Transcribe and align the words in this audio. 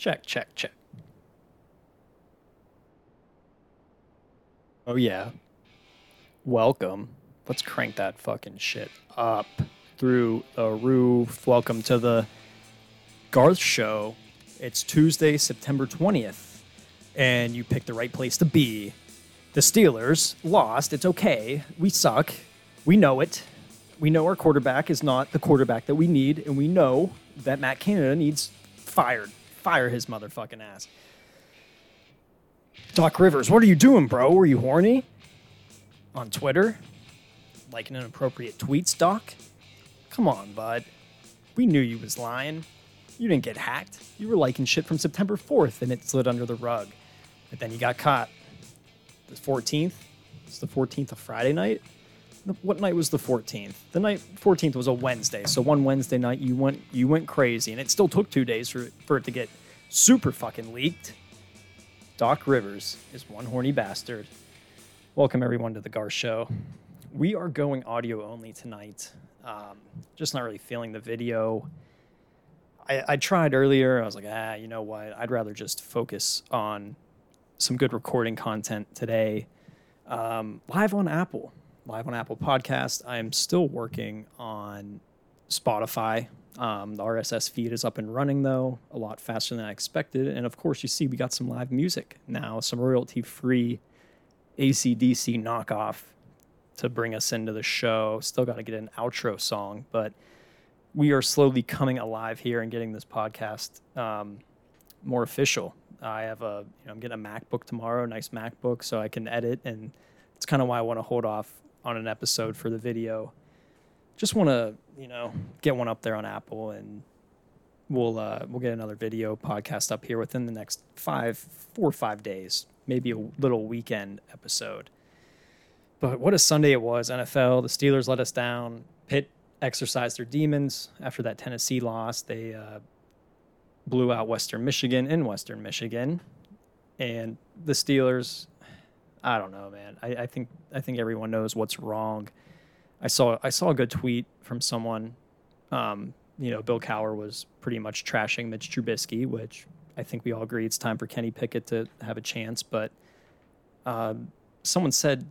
Check, 0.00 0.24
check, 0.24 0.54
check. 0.54 0.72
Oh, 4.86 4.94
yeah. 4.94 5.28
Welcome. 6.46 7.10
Let's 7.46 7.60
crank 7.60 7.96
that 7.96 8.18
fucking 8.18 8.56
shit 8.56 8.90
up 9.14 9.44
through 9.98 10.44
the 10.54 10.70
roof. 10.70 11.46
Welcome 11.46 11.82
to 11.82 11.98
the 11.98 12.26
Garth 13.30 13.58
Show. 13.58 14.16
It's 14.58 14.82
Tuesday, 14.82 15.36
September 15.36 15.86
20th, 15.86 16.60
and 17.14 17.54
you 17.54 17.62
picked 17.62 17.86
the 17.86 17.92
right 17.92 18.10
place 18.10 18.38
to 18.38 18.46
be. 18.46 18.94
The 19.52 19.60
Steelers 19.60 20.34
lost. 20.42 20.94
It's 20.94 21.04
okay. 21.04 21.64
We 21.78 21.90
suck. 21.90 22.32
We 22.86 22.96
know 22.96 23.20
it. 23.20 23.42
We 23.98 24.08
know 24.08 24.24
our 24.24 24.34
quarterback 24.34 24.88
is 24.88 25.02
not 25.02 25.32
the 25.32 25.38
quarterback 25.38 25.84
that 25.84 25.96
we 25.96 26.06
need, 26.06 26.38
and 26.46 26.56
we 26.56 26.68
know 26.68 27.12
that 27.36 27.60
Matt 27.60 27.80
Canada 27.80 28.16
needs 28.16 28.50
fired. 28.76 29.30
Fire 29.60 29.90
his 29.90 30.06
motherfucking 30.06 30.62
ass. 30.62 30.88
Doc 32.94 33.20
Rivers, 33.20 33.50
what 33.50 33.62
are 33.62 33.66
you 33.66 33.76
doing, 33.76 34.06
bro? 34.06 34.32
Were 34.32 34.46
you 34.46 34.58
horny? 34.58 35.04
On 36.14 36.30
Twitter? 36.30 36.78
Liking 37.70 37.96
inappropriate 37.96 38.56
tweets, 38.56 38.96
Doc? 38.96 39.34
Come 40.08 40.26
on, 40.26 40.54
bud. 40.54 40.84
We 41.56 41.66
knew 41.66 41.80
you 41.80 41.98
was 41.98 42.16
lying. 42.16 42.64
You 43.18 43.28
didn't 43.28 43.44
get 43.44 43.58
hacked. 43.58 43.98
You 44.18 44.28
were 44.28 44.36
liking 44.36 44.64
shit 44.64 44.86
from 44.86 44.96
September 44.96 45.36
4th 45.36 45.82
and 45.82 45.92
it 45.92 46.04
slid 46.04 46.26
under 46.26 46.46
the 46.46 46.54
rug. 46.54 46.88
But 47.50 47.58
then 47.58 47.70
you 47.70 47.76
got 47.76 47.98
caught. 47.98 48.30
The 49.28 49.36
14th? 49.36 49.92
It's 50.46 50.58
the 50.58 50.66
14th 50.66 51.12
of 51.12 51.18
Friday 51.18 51.52
night? 51.52 51.82
What 52.62 52.80
night 52.80 52.94
was 52.94 53.10
the 53.10 53.18
14th? 53.18 53.74
The 53.92 54.00
night 54.00 54.20
14th 54.40 54.74
was 54.74 54.86
a 54.86 54.92
Wednesday. 54.92 55.44
So 55.44 55.60
one 55.60 55.84
Wednesday 55.84 56.16
night 56.16 56.38
you 56.38 56.56
went 56.56 56.80
you 56.90 57.06
went 57.06 57.26
crazy 57.26 57.70
and 57.72 57.80
it 57.80 57.90
still 57.90 58.08
took 58.08 58.30
2 58.30 58.44
days 58.44 58.68
for 58.70 58.88
for 59.06 59.18
it 59.18 59.24
to 59.24 59.30
get 59.30 59.50
super 59.90 60.32
fucking 60.32 60.72
leaked. 60.72 61.12
Doc 62.16 62.46
Rivers 62.46 62.96
is 63.12 63.28
one 63.28 63.44
horny 63.44 63.72
bastard. 63.72 64.26
Welcome 65.16 65.42
everyone 65.42 65.74
to 65.74 65.80
the 65.80 65.90
Gar 65.90 66.08
Show. 66.08 66.48
We 67.12 67.34
are 67.34 67.48
going 67.48 67.84
audio 67.84 68.24
only 68.24 68.52
tonight. 68.52 69.12
Um, 69.44 69.76
just 70.16 70.32
not 70.32 70.42
really 70.42 70.58
feeling 70.58 70.92
the 70.92 71.00
video. 71.00 71.68
I, 72.88 73.02
I 73.08 73.16
tried 73.16 73.52
earlier. 73.52 74.00
I 74.02 74.06
was 74.06 74.14
like, 74.14 74.26
ah, 74.26 74.54
you 74.54 74.68
know 74.68 74.82
what? 74.82 75.14
I'd 75.18 75.30
rather 75.30 75.52
just 75.52 75.82
focus 75.82 76.42
on 76.50 76.96
some 77.58 77.76
good 77.76 77.92
recording 77.92 78.36
content 78.36 78.94
today. 78.94 79.46
Um, 80.06 80.60
live 80.68 80.94
on 80.94 81.06
Apple, 81.08 81.52
live 81.86 82.06
on 82.06 82.14
Apple 82.14 82.36
Podcast. 82.36 83.02
I'm 83.06 83.32
still 83.32 83.68
working 83.68 84.26
on 84.38 85.00
Spotify. 85.48 86.28
Um, 86.58 86.96
the 86.96 87.02
RSS 87.02 87.50
feed 87.50 87.72
is 87.72 87.84
up 87.84 87.98
and 87.98 88.14
running 88.14 88.42
though, 88.42 88.78
a 88.90 88.98
lot 88.98 89.20
faster 89.20 89.54
than 89.56 89.64
I 89.64 89.70
expected. 89.70 90.28
And 90.28 90.44
of 90.44 90.56
course, 90.56 90.82
you 90.82 90.88
see 90.88 91.06
we 91.06 91.16
got 91.16 91.32
some 91.32 91.48
live 91.48 91.72
music 91.72 92.18
now, 92.26 92.60
some 92.60 92.80
royalty 92.80 93.22
free 93.22 93.80
ACDC 94.58 95.42
knockoff 95.42 96.02
to 96.76 96.88
bring 96.88 97.14
us 97.14 97.32
into 97.32 97.52
the 97.52 97.62
show. 97.62 98.20
Still 98.20 98.44
got 98.44 98.56
to 98.56 98.62
get 98.62 98.74
an 98.74 98.90
outro 98.98 99.40
song, 99.40 99.86
but 99.90 100.12
we 100.94 101.12
are 101.12 101.22
slowly 101.22 101.62
coming 101.62 101.98
alive 101.98 102.40
here 102.40 102.60
and 102.60 102.70
getting 102.70 102.92
this 102.92 103.04
podcast 103.04 103.80
um, 103.96 104.38
more 105.04 105.22
official. 105.22 105.74
I 106.02 106.22
have 106.22 106.42
a, 106.42 106.64
you 106.80 106.86
know, 106.86 106.92
I'm 106.92 107.00
getting 107.00 107.24
a 107.24 107.28
MacBook 107.28 107.64
tomorrow, 107.64 108.04
a 108.04 108.06
nice 108.06 108.30
MacBook, 108.30 108.82
so 108.82 109.00
I 109.00 109.08
can 109.08 109.28
edit, 109.28 109.60
and 109.64 109.92
it's 110.36 110.46
kind 110.46 110.62
of 110.62 110.68
why 110.68 110.78
I 110.78 110.82
want 110.82 110.98
to 110.98 111.02
hold 111.02 111.24
off 111.24 111.52
on 111.84 111.96
an 111.96 112.06
episode 112.06 112.56
for 112.56 112.70
the 112.70 112.78
video. 112.78 113.32
Just 114.16 114.34
want 114.34 114.48
to, 114.48 114.74
you 114.98 115.08
know, 115.08 115.32
get 115.62 115.76
one 115.76 115.88
up 115.88 116.02
there 116.02 116.14
on 116.14 116.24
Apple, 116.24 116.70
and 116.70 117.02
we'll 117.88 118.18
uh, 118.18 118.44
we'll 118.48 118.60
get 118.60 118.72
another 118.72 118.94
video 118.94 119.36
podcast 119.36 119.90
up 119.90 120.04
here 120.04 120.18
within 120.18 120.46
the 120.46 120.52
next 120.52 120.82
five, 120.94 121.38
four 121.38 121.88
or 121.88 121.92
five 121.92 122.22
days, 122.22 122.66
maybe 122.86 123.10
a 123.10 123.18
little 123.38 123.66
weekend 123.66 124.20
episode. 124.32 124.90
But 126.00 126.18
what 126.18 126.32
a 126.32 126.38
Sunday 126.38 126.72
it 126.72 126.80
was. 126.80 127.10
NFL, 127.10 127.62
the 127.62 127.68
Steelers 127.68 128.08
let 128.08 128.20
us 128.20 128.32
down. 128.32 128.84
Pitt 129.06 129.30
exercised 129.60 130.18
their 130.18 130.24
demons 130.24 130.88
after 131.00 131.22
that 131.22 131.36
Tennessee 131.36 131.80
loss. 131.80 132.22
They 132.22 132.54
uh, 132.54 132.80
blew 133.86 134.12
out 134.12 134.26
Western 134.26 134.64
Michigan 134.64 135.06
in 135.06 135.24
Western 135.26 135.62
Michigan. 135.62 136.20
And 136.98 137.36
the 137.64 137.72
Steelers, 137.72 138.46
I 139.22 139.38
don't 139.38 139.52
know, 139.52 139.70
man. 139.70 139.96
I, 140.02 140.22
I 140.22 140.26
think 140.26 140.48
I 140.74 140.80
think 140.80 140.98
everyone 140.98 141.30
knows 141.30 141.54
what's 141.54 141.78
wrong. 141.78 142.28
I 143.02 143.08
saw 143.08 143.38
I 143.42 143.50
saw 143.50 143.70
a 143.70 143.74
good 143.74 143.90
tweet 143.90 144.26
from 144.42 144.60
someone. 144.60 145.14
Um, 145.70 146.14
you 146.38 146.50
know, 146.50 146.62
Bill 146.62 146.80
Cowher 146.80 147.14
was 147.14 147.46
pretty 147.60 147.78
much 147.78 148.04
trashing 148.04 148.48
Mitch 148.48 148.70
Trubisky, 148.70 149.26
which 149.26 149.66
I 149.96 150.02
think 150.02 150.24
we 150.24 150.32
all 150.32 150.42
agree 150.42 150.64
it's 150.64 150.78
time 150.78 150.96
for 150.96 151.06
Kenny 151.06 151.30
Pickett 151.30 151.66
to 151.66 151.86
have 152.00 152.16
a 152.16 152.20
chance. 152.22 152.62
But 152.62 152.92
um, 153.84 154.32
someone 154.62 154.92
said, 154.92 155.26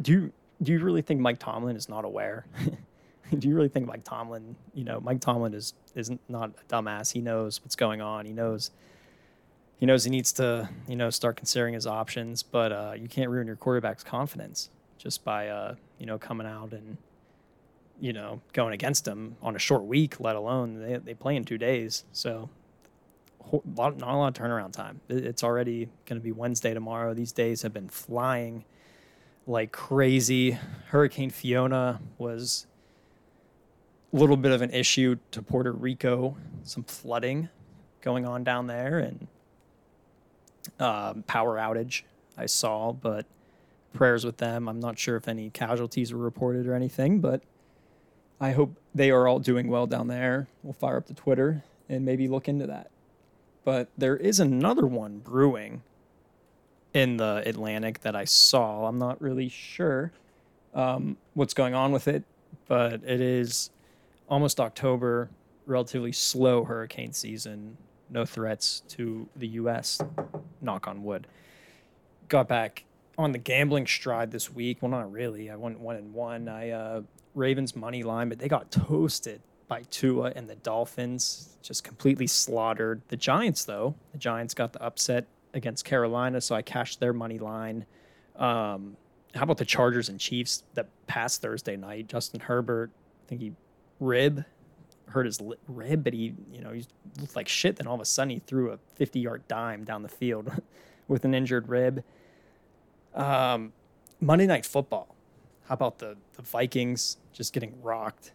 "Do 0.00 0.12
you 0.12 0.32
do 0.62 0.72
you 0.72 0.80
really 0.80 1.02
think 1.02 1.20
Mike 1.20 1.38
Tomlin 1.38 1.76
is 1.76 1.88
not 1.88 2.04
aware?" 2.04 2.44
do 3.38 3.48
you 3.48 3.54
really 3.54 3.68
think 3.68 3.86
Mike 3.86 4.04
Tomlin, 4.04 4.56
you 4.74 4.84
know, 4.84 5.00
Mike 5.00 5.20
Tomlin 5.20 5.54
is 5.54 5.74
is 5.94 6.10
not 6.28 6.50
a 6.50 6.72
dumbass. 6.72 7.12
He 7.12 7.20
knows 7.20 7.62
what's 7.64 7.76
going 7.76 8.00
on. 8.00 8.26
He 8.26 8.32
knows 8.32 8.70
he 9.78 9.86
knows 9.86 10.04
he 10.04 10.10
needs 10.10 10.32
to, 10.34 10.68
you 10.88 10.96
know, 10.96 11.10
start 11.10 11.36
considering 11.36 11.74
his 11.74 11.86
options, 11.86 12.42
but 12.42 12.72
uh, 12.72 12.92
you 12.96 13.08
can't 13.08 13.30
ruin 13.30 13.46
your 13.46 13.56
quarterback's 13.56 14.04
confidence 14.04 14.70
just 14.98 15.24
by 15.24 15.48
uh, 15.48 15.74
you 15.98 16.06
know, 16.06 16.18
coming 16.18 16.46
out 16.46 16.72
and 16.72 16.96
you 18.00 18.12
know, 18.12 18.40
going 18.52 18.74
against 18.74 19.06
him 19.06 19.36
on 19.42 19.54
a 19.54 19.58
short 19.58 19.84
week, 19.84 20.18
let 20.18 20.34
alone 20.36 20.80
they 20.80 20.96
they 20.96 21.14
play 21.14 21.36
in 21.36 21.44
2 21.44 21.58
days. 21.58 22.04
So 22.12 22.48
not 23.64 24.00
a 24.00 24.16
lot 24.16 24.28
of 24.28 24.34
turnaround 24.34 24.72
time. 24.72 25.00
It's 25.08 25.42
already 25.42 25.88
going 26.06 26.20
to 26.20 26.24
be 26.24 26.32
Wednesday 26.32 26.74
tomorrow. 26.74 27.14
These 27.14 27.32
days 27.32 27.62
have 27.62 27.72
been 27.72 27.88
flying 27.88 28.64
like 29.46 29.72
crazy. 29.72 30.58
Hurricane 30.88 31.30
Fiona 31.30 32.00
was 32.18 32.66
a 34.12 34.16
little 34.16 34.36
bit 34.36 34.52
of 34.52 34.62
an 34.62 34.70
issue 34.70 35.16
to 35.32 35.42
Puerto 35.42 35.72
Rico, 35.72 36.36
some 36.62 36.84
flooding 36.84 37.48
going 38.00 38.26
on 38.26 38.44
down 38.44 38.66
there, 38.66 38.98
and 38.98 39.26
um, 40.78 41.22
power 41.26 41.56
outage 41.56 42.02
I 42.36 42.46
saw, 42.46 42.92
but 42.92 43.26
prayers 43.92 44.24
with 44.24 44.38
them. 44.38 44.68
I'm 44.68 44.80
not 44.80 44.98
sure 44.98 45.16
if 45.16 45.28
any 45.28 45.50
casualties 45.50 46.12
were 46.12 46.20
reported 46.20 46.66
or 46.66 46.74
anything, 46.74 47.20
but 47.20 47.42
I 48.40 48.52
hope 48.52 48.76
they 48.94 49.10
are 49.10 49.28
all 49.28 49.38
doing 49.38 49.68
well 49.68 49.86
down 49.86 50.08
there. 50.08 50.48
We'll 50.62 50.72
fire 50.72 50.96
up 50.96 51.06
the 51.06 51.14
Twitter 51.14 51.62
and 51.88 52.04
maybe 52.04 52.28
look 52.28 52.48
into 52.48 52.66
that. 52.66 52.90
But 53.64 53.88
there 53.96 54.16
is 54.16 54.40
another 54.40 54.86
one 54.86 55.18
brewing 55.18 55.82
in 56.92 57.16
the 57.16 57.42
Atlantic 57.46 58.00
that 58.00 58.16
I 58.16 58.24
saw. 58.24 58.86
I'm 58.86 58.98
not 58.98 59.20
really 59.20 59.48
sure 59.48 60.12
um, 60.74 61.16
what's 61.34 61.54
going 61.54 61.74
on 61.74 61.92
with 61.92 62.08
it, 62.08 62.24
but 62.66 62.94
it 63.04 63.20
is 63.20 63.70
almost 64.28 64.58
October, 64.58 65.30
relatively 65.66 66.12
slow 66.12 66.64
hurricane 66.64 67.12
season, 67.12 67.76
no 68.12 68.24
threats 68.24 68.82
to 68.88 69.28
the 69.36 69.48
U.S. 69.48 70.00
Knock 70.60 70.86
on 70.86 71.02
wood. 71.02 71.26
Got 72.28 72.48
back 72.48 72.84
on 73.18 73.32
the 73.32 73.38
gambling 73.38 73.86
stride 73.86 74.30
this 74.30 74.52
week. 74.52 74.78
Well, 74.80 74.90
not 74.90 75.10
really. 75.10 75.50
I 75.50 75.56
went 75.56 75.80
one 75.80 75.96
and 75.96 76.12
one. 76.12 76.48
I 76.48 76.70
uh, 76.70 77.02
Ravens 77.34 77.74
money 77.74 78.02
line, 78.02 78.28
but 78.28 78.38
they 78.38 78.48
got 78.48 78.70
toasted 78.70 79.40
by 79.68 79.82
Tua 79.90 80.32
and 80.36 80.48
the 80.48 80.56
Dolphins, 80.56 81.56
just 81.62 81.84
completely 81.84 82.26
slaughtered. 82.26 83.00
The 83.08 83.16
Giants, 83.16 83.64
though, 83.64 83.94
the 84.12 84.18
Giants 84.18 84.54
got 84.54 84.72
the 84.72 84.82
upset 84.82 85.26
against 85.54 85.84
Carolina, 85.84 86.40
so 86.40 86.54
I 86.54 86.62
cashed 86.62 87.00
their 87.00 87.12
money 87.12 87.38
line. 87.38 87.86
Um, 88.36 88.96
how 89.34 89.44
about 89.44 89.56
the 89.56 89.64
Chargers 89.64 90.08
and 90.08 90.20
Chiefs 90.20 90.64
that 90.74 90.88
passed 91.06 91.40
Thursday 91.40 91.76
night? 91.76 92.06
Justin 92.06 92.40
Herbert, 92.40 92.90
I 93.24 93.28
think 93.28 93.40
he 93.40 93.52
rib 93.98 94.44
hurt 95.12 95.26
his 95.26 95.40
rib, 95.68 96.04
but 96.04 96.12
he, 96.12 96.34
you 96.52 96.60
know, 96.60 96.72
he 96.72 96.84
looked 97.20 97.36
like 97.36 97.48
shit. 97.48 97.76
Then 97.76 97.86
all 97.86 97.94
of 97.94 98.00
a 98.00 98.04
sudden 98.04 98.30
he 98.30 98.38
threw 98.40 98.72
a 98.72 98.78
50 98.94 99.20
yard 99.20 99.46
dime 99.48 99.84
down 99.84 100.02
the 100.02 100.08
field 100.08 100.50
with 101.08 101.24
an 101.24 101.34
injured 101.34 101.68
rib. 101.68 102.02
Um, 103.14 103.72
Monday 104.20 104.46
Night 104.46 104.64
Football. 104.64 105.14
How 105.68 105.74
about 105.74 105.98
the, 105.98 106.16
the 106.34 106.42
Vikings 106.42 107.18
just 107.32 107.52
getting 107.52 107.80
rocked? 107.82 108.32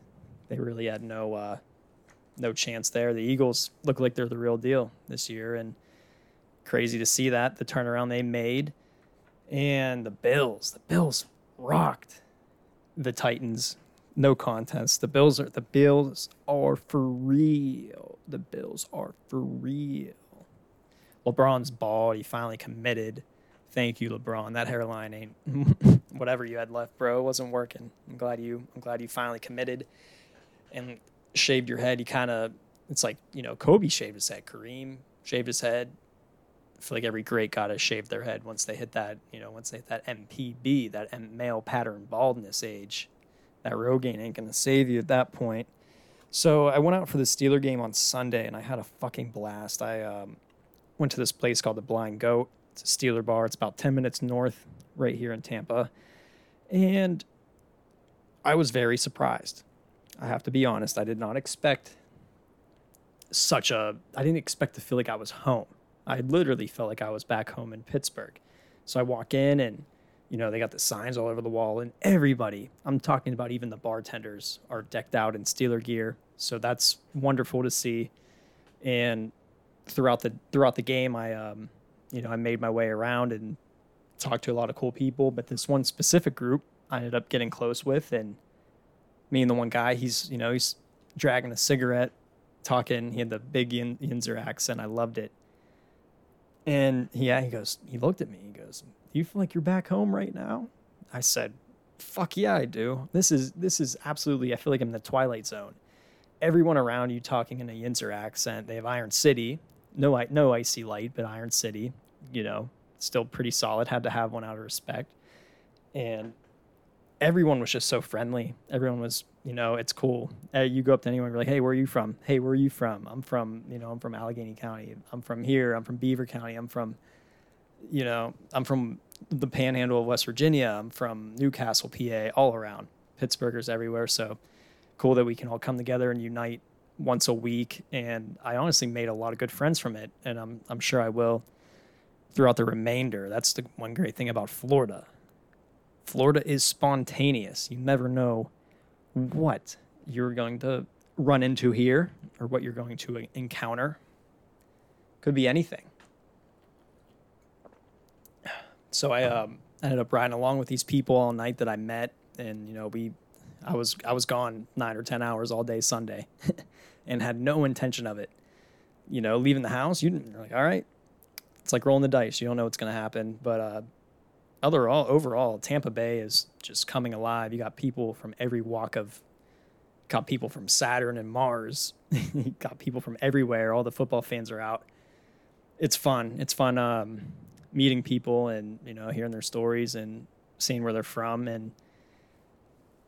They 0.49 0.57
really 0.57 0.85
had 0.85 1.03
no 1.03 1.33
uh, 1.33 1.57
no 2.37 2.53
chance 2.53 2.89
there. 2.89 3.13
The 3.13 3.21
Eagles 3.21 3.71
look 3.83 3.99
like 3.99 4.15
they're 4.15 4.29
the 4.29 4.37
real 4.37 4.57
deal 4.57 4.91
this 5.07 5.29
year, 5.29 5.55
and 5.55 5.75
crazy 6.65 6.99
to 6.99 7.05
see 7.05 7.29
that 7.29 7.57
the 7.57 7.65
turnaround 7.65 8.09
they 8.09 8.21
made. 8.21 8.73
And 9.49 10.05
the 10.05 10.11
Bills, 10.11 10.71
the 10.71 10.79
Bills 10.79 11.25
rocked 11.57 12.21
the 12.95 13.11
Titans. 13.11 13.77
No 14.19 14.33
contest. 14.33 15.01
The 15.01 15.07
Bills 15.07 15.39
are 15.39 15.47
the 15.47 15.61
Bills 15.61 16.27
are 16.47 16.75
for 16.75 17.07
real. 17.07 18.17
The 18.27 18.39
Bills 18.39 18.89
are 18.91 19.13
for 19.27 19.39
real. 19.39 20.13
LeBron's 21.23 21.69
bald. 21.69 22.15
He 22.15 22.23
finally 22.23 22.57
committed. 22.57 23.21
Thank 23.69 24.01
you, 24.01 24.09
LeBron. 24.09 24.53
That 24.53 24.67
hairline 24.67 25.13
ain't 25.13 26.01
whatever 26.11 26.45
you 26.45 26.57
had 26.57 26.71
left, 26.71 26.97
bro. 26.97 27.19
It 27.19 27.21
wasn't 27.21 27.51
working. 27.51 27.91
I'm 28.09 28.17
glad 28.17 28.39
you. 28.39 28.67
I'm 28.73 28.81
glad 28.81 29.01
you 29.01 29.07
finally 29.07 29.37
committed 29.37 29.85
and 30.71 30.97
shaved 31.35 31.69
your 31.69 31.77
head. 31.77 31.99
You 31.99 32.05
kind 32.05 32.31
of. 32.31 32.53
It's 32.89 33.03
like 33.03 33.17
you 33.33 33.43
know 33.43 33.55
Kobe 33.55 33.87
shaved 33.87 34.15
his 34.15 34.27
head. 34.27 34.47
Kareem 34.47 34.97
shaved 35.23 35.45
his 35.45 35.61
head. 35.61 35.91
I 36.75 36.81
feel 36.81 36.95
like 36.95 37.03
every 37.03 37.21
great 37.21 37.51
got 37.51 37.67
to 37.67 37.77
shave 37.77 38.09
their 38.09 38.23
head 38.23 38.43
once 38.43 38.65
they 38.65 38.75
hit 38.75 38.91
that, 38.93 39.17
you 39.31 39.39
know, 39.39 39.49
once 39.49 39.71
they 39.71 39.77
hit 39.77 39.87
that 39.87 40.05
MPB, 40.05 40.91
that 40.91 41.09
male 41.31 41.61
pattern 41.61 42.05
baldness 42.09 42.63
age. 42.63 43.09
That 43.67 43.75
Rogaine 43.75 44.19
ain't 44.19 44.33
gonna 44.33 44.53
save 44.53 44.87
you 44.87 44.97
at 44.97 45.09
that 45.09 45.33
point. 45.33 45.67
So 46.31 46.67
I 46.67 46.79
went 46.79 46.95
out 46.95 47.09
for 47.09 47.17
the 47.17 47.25
Steeler 47.25 47.61
game 47.61 47.81
on 47.81 47.91
Sunday, 47.91 48.47
and 48.47 48.55
I 48.55 48.61
had 48.61 48.79
a 48.79 48.85
fucking 48.85 49.31
blast. 49.31 49.81
I 49.81 50.03
um, 50.03 50.37
went 50.97 51.11
to 51.11 51.17
this 51.17 51.33
place 51.33 51.61
called 51.61 51.75
the 51.75 51.81
Blind 51.81 52.21
Goat. 52.21 52.49
It's 52.71 52.83
a 52.83 52.85
Steeler 52.85 53.25
bar. 53.25 53.45
It's 53.45 53.55
about 53.55 53.77
ten 53.77 53.93
minutes 53.93 54.21
north, 54.21 54.65
right 54.95 55.15
here 55.15 55.33
in 55.33 55.41
Tampa, 55.41 55.91
and 56.71 57.25
I 58.45 58.55
was 58.55 58.71
very 58.71 58.97
surprised. 58.97 59.63
I 60.17 60.27
have 60.27 60.43
to 60.43 60.51
be 60.51 60.65
honest. 60.65 60.97
I 60.97 61.03
did 61.03 61.19
not 61.19 61.35
expect 61.35 61.97
such 63.31 63.69
a. 63.69 63.97
I 64.15 64.23
didn't 64.23 64.37
expect 64.37 64.75
to 64.75 64.81
feel 64.81 64.97
like 64.97 65.09
I 65.09 65.15
was 65.15 65.31
home. 65.31 65.65
I 66.05 66.21
literally 66.21 66.67
felt 66.67 66.87
like 66.87 67.01
I 67.01 67.09
was 67.09 67.25
back 67.25 67.49
home 67.49 67.73
in 67.73 67.83
Pittsburgh. 67.83 68.39
So 68.85 69.01
I 69.01 69.03
walk 69.03 69.33
in 69.33 69.59
and, 69.59 69.83
you 70.29 70.37
know, 70.37 70.51
they 70.51 70.59
got 70.59 70.71
the 70.71 70.79
signs 70.79 71.17
all 71.17 71.27
over 71.27 71.41
the 71.41 71.49
wall, 71.49 71.79
and 71.79 71.91
everybody, 72.01 72.69
I'm 72.85 72.99
talking 72.99 73.33
about 73.33 73.51
even 73.51 73.69
the 73.69 73.77
bartenders, 73.77 74.59
are 74.69 74.81
decked 74.81 75.15
out 75.15 75.35
in 75.35 75.43
Steeler 75.43 75.81
gear. 75.81 76.17
So 76.37 76.57
that's 76.57 76.97
wonderful 77.13 77.63
to 77.63 77.71
see. 77.71 78.11
And 78.83 79.31
throughout 79.87 80.21
the 80.21 80.33
throughout 80.51 80.75
the 80.75 80.81
game, 80.81 81.15
I, 81.15 81.33
um, 81.33 81.69
you 82.11 82.21
know, 82.21 82.29
I 82.29 82.35
made 82.35 82.61
my 82.61 82.69
way 82.69 82.87
around 82.87 83.31
and 83.31 83.57
talked 84.19 84.43
to 84.45 84.51
a 84.51 84.53
lot 84.53 84.69
of 84.69 84.75
cool 84.75 84.91
people. 84.91 85.31
But 85.31 85.47
this 85.47 85.67
one 85.67 85.83
specific 85.83 86.35
group, 86.35 86.61
I 86.91 86.97
ended 86.97 87.15
up 87.15 87.29
getting 87.29 87.49
close 87.49 87.85
with, 87.85 88.11
and 88.11 88.35
me 89.31 89.41
and 89.41 89.49
the 89.49 89.55
one 89.55 89.69
guy, 89.69 89.95
he's, 89.95 90.29
you 90.29 90.37
know, 90.37 90.51
he's 90.51 90.75
dragging 91.17 91.51
a 91.51 91.57
cigarette, 91.57 92.11
talking. 92.63 93.13
He 93.13 93.19
had 93.19 93.29
the 93.29 93.39
big 93.39 93.71
Yinzer 93.71 94.45
accent. 94.45 94.79
I 94.79 94.85
loved 94.85 95.17
it. 95.17 95.31
And 96.67 97.09
yeah, 97.13 97.41
he 97.41 97.49
goes, 97.49 97.79
he 97.85 97.97
looked 97.97 98.21
at 98.21 98.29
me. 98.29 98.37
He 98.43 98.49
goes, 98.49 98.81
"Do 98.81 99.19
you 99.19 99.23
feel 99.23 99.39
like 99.39 99.53
you're 99.55 99.61
back 99.61 99.87
home 99.87 100.13
right 100.13 100.35
now?" 100.35 100.67
I 101.13 101.21
said, 101.21 101.53
"Fuck 101.97 102.37
yeah, 102.37 102.55
I 102.55 102.65
do. 102.65 103.07
This 103.13 103.31
is 103.31 103.53
this 103.53 103.79
is 103.79 103.95
absolutely. 104.05 104.53
I 104.53 104.57
feel 104.57 104.71
like 104.71 104.81
I'm 104.81 104.89
in 104.89 104.91
the 104.91 104.99
twilight 104.99 105.47
zone. 105.47 105.73
Everyone 106.41 106.77
around 106.77 107.09
you 107.09 107.19
talking 107.19 107.61
in 107.61 107.69
a 107.69 107.73
Yinzer 107.73 108.13
accent. 108.13 108.67
They 108.67 108.75
have 108.75 108.85
Iron 108.85 109.09
City, 109.09 109.59
no 109.95 110.21
no 110.29 110.53
IC 110.53 110.85
Light, 110.85 111.13
but 111.15 111.25
Iron 111.25 111.49
City. 111.49 111.93
You 112.33 112.43
know, 112.43 112.69
still 112.99 113.23
pretty 113.23 113.51
solid. 113.51 113.87
Had 113.87 114.03
to 114.03 114.09
have 114.09 114.33
one 114.33 114.43
out 114.43 114.57
of 114.57 114.63
respect. 114.63 115.09
And 115.95 116.33
everyone 117.21 117.59
was 117.59 117.71
just 117.71 117.87
so 117.87 118.01
friendly. 118.01 118.55
Everyone 118.69 118.99
was, 118.99 119.23
you 119.47 119.53
know, 119.53 119.75
it's 119.75 119.93
cool. 119.93 120.29
Uh, 120.53 120.59
you 120.59 120.83
go 120.83 120.93
up 120.93 121.03
to 121.03 121.07
anyone, 121.07 121.29
you're 121.29 121.37
like, 121.37 121.47
hey, 121.47 121.61
where 121.61 121.71
are 121.71 121.73
you 121.73 121.87
from? 121.87 122.17
Hey, 122.25 122.39
where 122.39 122.51
are 122.51 122.55
you 122.55 122.69
from? 122.69 123.07
I'm 123.07 123.21
from, 123.21 123.63
you 123.69 123.79
know, 123.79 123.89
I'm 123.89 123.99
from 123.99 124.13
Allegheny 124.13 124.53
County. 124.53 124.93
I'm 125.13 125.21
from 125.21 125.41
here. 125.41 125.73
I'm 125.73 125.85
from 125.85 125.95
Beaver 125.95 126.25
County. 126.25 126.55
I'm 126.55 126.67
from, 126.67 126.95
you 127.89 128.03
know, 128.03 128.33
I'm 128.51 128.65
from 128.65 128.99
the 129.29 129.47
panhandle 129.47 130.01
of 130.01 130.05
West 130.05 130.25
Virginia. 130.25 130.75
I'm 130.77 130.89
from 130.89 131.33
New 131.37 131.49
Castle, 131.49 131.87
PA, 131.87 132.27
all 132.35 132.55
around. 132.55 132.87
Pittsburghers 133.21 133.69
everywhere. 133.69 134.05
So 134.05 134.37
cool 134.97 135.15
that 135.15 135.23
we 135.23 135.33
can 135.33 135.47
all 135.47 135.59
come 135.59 135.77
together 135.77 136.11
and 136.11 136.21
unite 136.21 136.59
once 136.99 137.29
a 137.29 137.33
week. 137.33 137.85
And 137.93 138.37
I 138.43 138.57
honestly 138.57 138.87
made 138.87 139.07
a 139.07 139.13
lot 139.13 139.31
of 139.31 139.39
good 139.39 139.51
friends 139.51 139.79
from 139.79 139.95
it. 139.95 140.11
And 140.25 140.37
I'm, 140.37 140.59
I'm 140.67 140.81
sure 140.81 141.01
I 141.01 141.07
will 141.07 141.41
throughout 142.31 142.57
the 142.57 142.65
remainder. 142.65 143.29
That's 143.29 143.53
the 143.53 143.63
one 143.77 143.93
great 143.93 144.13
thing 144.13 144.27
about 144.27 144.49
Florida 144.49 145.05
Florida 146.07 146.41
is 146.49 146.63
spontaneous. 146.63 147.69
You 147.69 147.77
never 147.77 148.07
know 148.07 148.49
what 149.17 149.75
you're 150.05 150.33
going 150.33 150.59
to 150.59 150.85
run 151.17 151.43
into 151.43 151.71
here 151.71 152.11
or 152.39 152.47
what 152.47 152.63
you're 152.63 152.73
going 152.73 152.97
to 152.97 153.27
encounter. 153.33 153.97
Could 155.21 155.33
be 155.33 155.47
anything. 155.47 155.83
So 158.91 159.11
I 159.11 159.23
um, 159.23 159.59
ended 159.83 159.99
up 159.99 160.13
riding 160.13 160.33
along 160.33 160.57
with 160.59 160.67
these 160.67 160.83
people 160.83 161.15
all 161.15 161.33
night 161.33 161.57
that 161.57 161.69
I 161.69 161.75
met, 161.75 162.13
and 162.39 162.67
you 162.67 162.73
know 162.73 162.87
we, 162.87 163.11
I 163.63 163.75
was 163.75 163.95
I 164.05 164.13
was 164.13 164.25
gone 164.25 164.67
nine 164.75 164.95
or 164.95 165.03
ten 165.03 165.21
hours 165.21 165.51
all 165.51 165.63
day 165.63 165.81
Sunday, 165.81 166.27
and 167.07 167.21
had 167.21 167.39
no 167.39 167.63
intention 167.63 168.07
of 168.07 168.17
it. 168.17 168.29
You 169.09 169.21
know, 169.21 169.37
leaving 169.37 169.61
the 169.61 169.69
house, 169.69 170.01
you 170.01 170.15
are 170.35 170.39
like, 170.39 170.53
all 170.53 170.63
right, 170.63 170.85
it's 171.63 171.73
like 171.73 171.85
rolling 171.85 172.01
the 172.01 172.07
dice. 172.07 172.41
You 172.41 172.47
don't 172.47 172.57
know 172.57 172.63
what's 172.63 172.77
going 172.77 172.91
to 172.91 172.97
happen, 172.97 173.37
but 173.43 173.59
uh, 173.59 173.81
overall, 174.63 175.05
overall, 175.07 175.59
Tampa 175.59 175.89
Bay 175.89 176.19
is 176.19 176.47
just 176.61 176.87
coming 176.87 177.13
alive. 177.13 177.53
You 177.53 177.59
got 177.59 177.75
people 177.75 178.13
from 178.13 178.33
every 178.39 178.61
walk 178.61 178.95
of, 178.95 179.21
got 180.07 180.27
people 180.27 180.49
from 180.49 180.67
Saturn 180.67 181.17
and 181.17 181.29
Mars. 181.29 181.93
you 182.11 182.55
got 182.59 182.79
people 182.79 183.01
from 183.01 183.17
everywhere. 183.21 183.73
All 183.73 183.83
the 183.83 183.91
football 183.91 184.21
fans 184.21 184.51
are 184.51 184.59
out. 184.59 184.83
It's 185.79 185.95
fun. 185.95 186.37
It's 186.39 186.53
fun 186.53 186.77
um, 186.77 187.21
meeting 187.71 188.01
people 188.01 188.47
and 188.47 188.79
you 188.85 188.93
know 188.93 189.09
hearing 189.09 189.31
their 189.31 189.41
stories 189.41 189.93
and 189.95 190.25
seeing 190.57 190.83
where 190.83 190.93
they're 190.93 191.03
from 191.03 191.47
and 191.47 191.71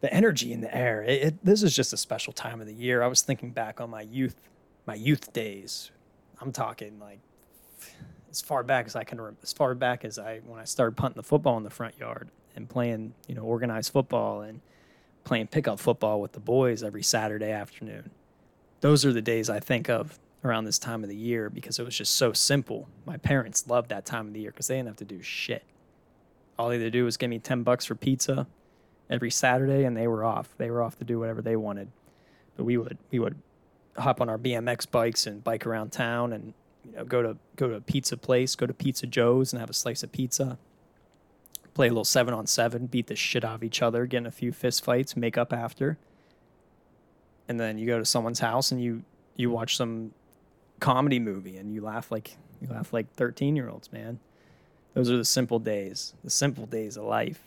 the 0.01 0.13
energy 0.13 0.53
in 0.53 0.61
the 0.61 0.75
air. 0.75 1.03
It, 1.03 1.21
it, 1.23 1.45
this 1.45 1.63
is 1.63 1.75
just 1.75 1.93
a 1.93 1.97
special 1.97 2.31
time 2.31 2.61
of 2.61 2.67
the 2.67 2.73
year. 2.73 3.01
I 3.01 3.07
was 3.07 3.21
thinking 3.21 3.51
back 3.51 3.81
on 3.81 3.89
my 3.89 4.01
youth, 4.01 4.35
my 4.85 4.95
youth 4.95 5.33
days. 5.33 5.91
I'm 6.39 6.51
talking 6.51 6.99
like 6.99 7.19
as 8.29 8.41
far 8.41 8.63
back 8.63 8.85
as 8.85 8.95
I 8.95 9.03
can, 9.03 9.19
remember, 9.19 9.39
as 9.43 9.53
far 9.53 9.73
back 9.75 10.05
as 10.05 10.19
I 10.19 10.39
when 10.45 10.59
I 10.59 10.65
started 10.65 10.95
punting 10.95 11.17
the 11.17 11.23
football 11.23 11.57
in 11.57 11.63
the 11.63 11.69
front 11.69 11.97
yard 11.97 12.29
and 12.55 12.69
playing, 12.69 13.13
you 13.27 13.35
know, 13.35 13.43
organized 13.43 13.91
football 13.91 14.41
and 14.41 14.61
playing 15.23 15.47
pickup 15.47 15.79
football 15.79 16.21
with 16.21 16.33
the 16.33 16.39
boys 16.39 16.83
every 16.83 17.03
Saturday 17.03 17.51
afternoon. 17.51 18.11
Those 18.81 19.05
are 19.05 19.13
the 19.13 19.21
days 19.21 19.49
I 19.49 19.59
think 19.59 19.89
of 19.89 20.19
around 20.43 20.65
this 20.65 20.79
time 20.79 21.03
of 21.03 21.09
the 21.09 21.15
year 21.15 21.49
because 21.49 21.79
it 21.79 21.83
was 21.83 21.97
just 21.97 22.15
so 22.15 22.31
simple. 22.33 22.87
My 23.05 23.17
parents 23.17 23.67
loved 23.67 23.89
that 23.89 24.05
time 24.05 24.27
of 24.27 24.33
the 24.33 24.39
year 24.39 24.51
because 24.51 24.67
they 24.67 24.77
didn't 24.77 24.87
have 24.87 24.97
to 24.97 25.05
do 25.05 25.21
shit. 25.21 25.63
All 26.57 26.69
they 26.69 26.75
had 26.75 26.83
to 26.83 26.91
do 26.91 27.05
was 27.05 27.17
give 27.17 27.29
me 27.29 27.39
10 27.39 27.63
bucks 27.63 27.85
for 27.85 27.95
pizza 27.95 28.47
every 29.09 29.31
Saturday 29.31 29.83
and 29.83 29.97
they 29.97 30.07
were 30.07 30.23
off. 30.23 30.49
They 30.57 30.71
were 30.71 30.81
off 30.81 30.97
to 30.99 31.03
do 31.03 31.19
whatever 31.19 31.41
they 31.41 31.55
wanted. 31.55 31.89
But 32.55 32.63
we 32.65 32.77
would 32.77 32.97
we 33.11 33.19
would 33.19 33.35
hop 33.97 34.21
on 34.21 34.29
our 34.29 34.37
BMX 34.37 34.89
bikes 34.89 35.27
and 35.27 35.43
bike 35.43 35.65
around 35.65 35.91
town 35.91 36.33
and 36.33 36.53
you 36.91 36.97
know, 36.97 37.05
go 37.05 37.21
to 37.21 37.37
go 37.55 37.67
to 37.67 37.75
a 37.75 37.81
pizza 37.81 38.17
place, 38.17 38.55
go 38.55 38.65
to 38.65 38.73
Pizza 38.73 39.07
Joe's 39.07 39.53
and 39.53 39.59
have 39.59 39.69
a 39.69 39.73
slice 39.73 40.03
of 40.03 40.11
pizza. 40.11 40.57
Play 41.73 41.87
a 41.87 41.91
little 41.91 42.03
seven 42.03 42.33
on 42.33 42.47
seven, 42.47 42.87
beat 42.87 43.07
the 43.07 43.15
shit 43.15 43.45
out 43.45 43.55
of 43.55 43.63
each 43.63 43.81
other, 43.81 44.05
get 44.05 44.17
in 44.17 44.25
a 44.25 44.31
few 44.31 44.51
fist 44.51 44.83
fights, 44.83 45.15
make 45.15 45.37
up 45.37 45.53
after. 45.53 45.97
And 47.47 47.59
then 47.59 47.77
you 47.77 47.87
go 47.87 47.99
to 47.99 48.05
someone's 48.05 48.39
house 48.39 48.71
and 48.71 48.81
you 48.81 49.03
you 49.35 49.49
watch 49.49 49.77
some 49.77 50.11
comedy 50.79 51.19
movie 51.19 51.57
and 51.57 51.73
you 51.73 51.81
laugh 51.81 52.11
like 52.11 52.37
you 52.61 52.67
laugh 52.67 52.91
like 52.91 53.13
13 53.13 53.55
year 53.55 53.69
olds, 53.69 53.91
man. 53.91 54.19
Those 54.93 55.09
are 55.09 55.17
the 55.17 55.25
simple 55.25 55.59
days, 55.59 56.13
the 56.23 56.29
simple 56.29 56.65
days 56.65 56.97
of 56.97 57.05
life. 57.05 57.41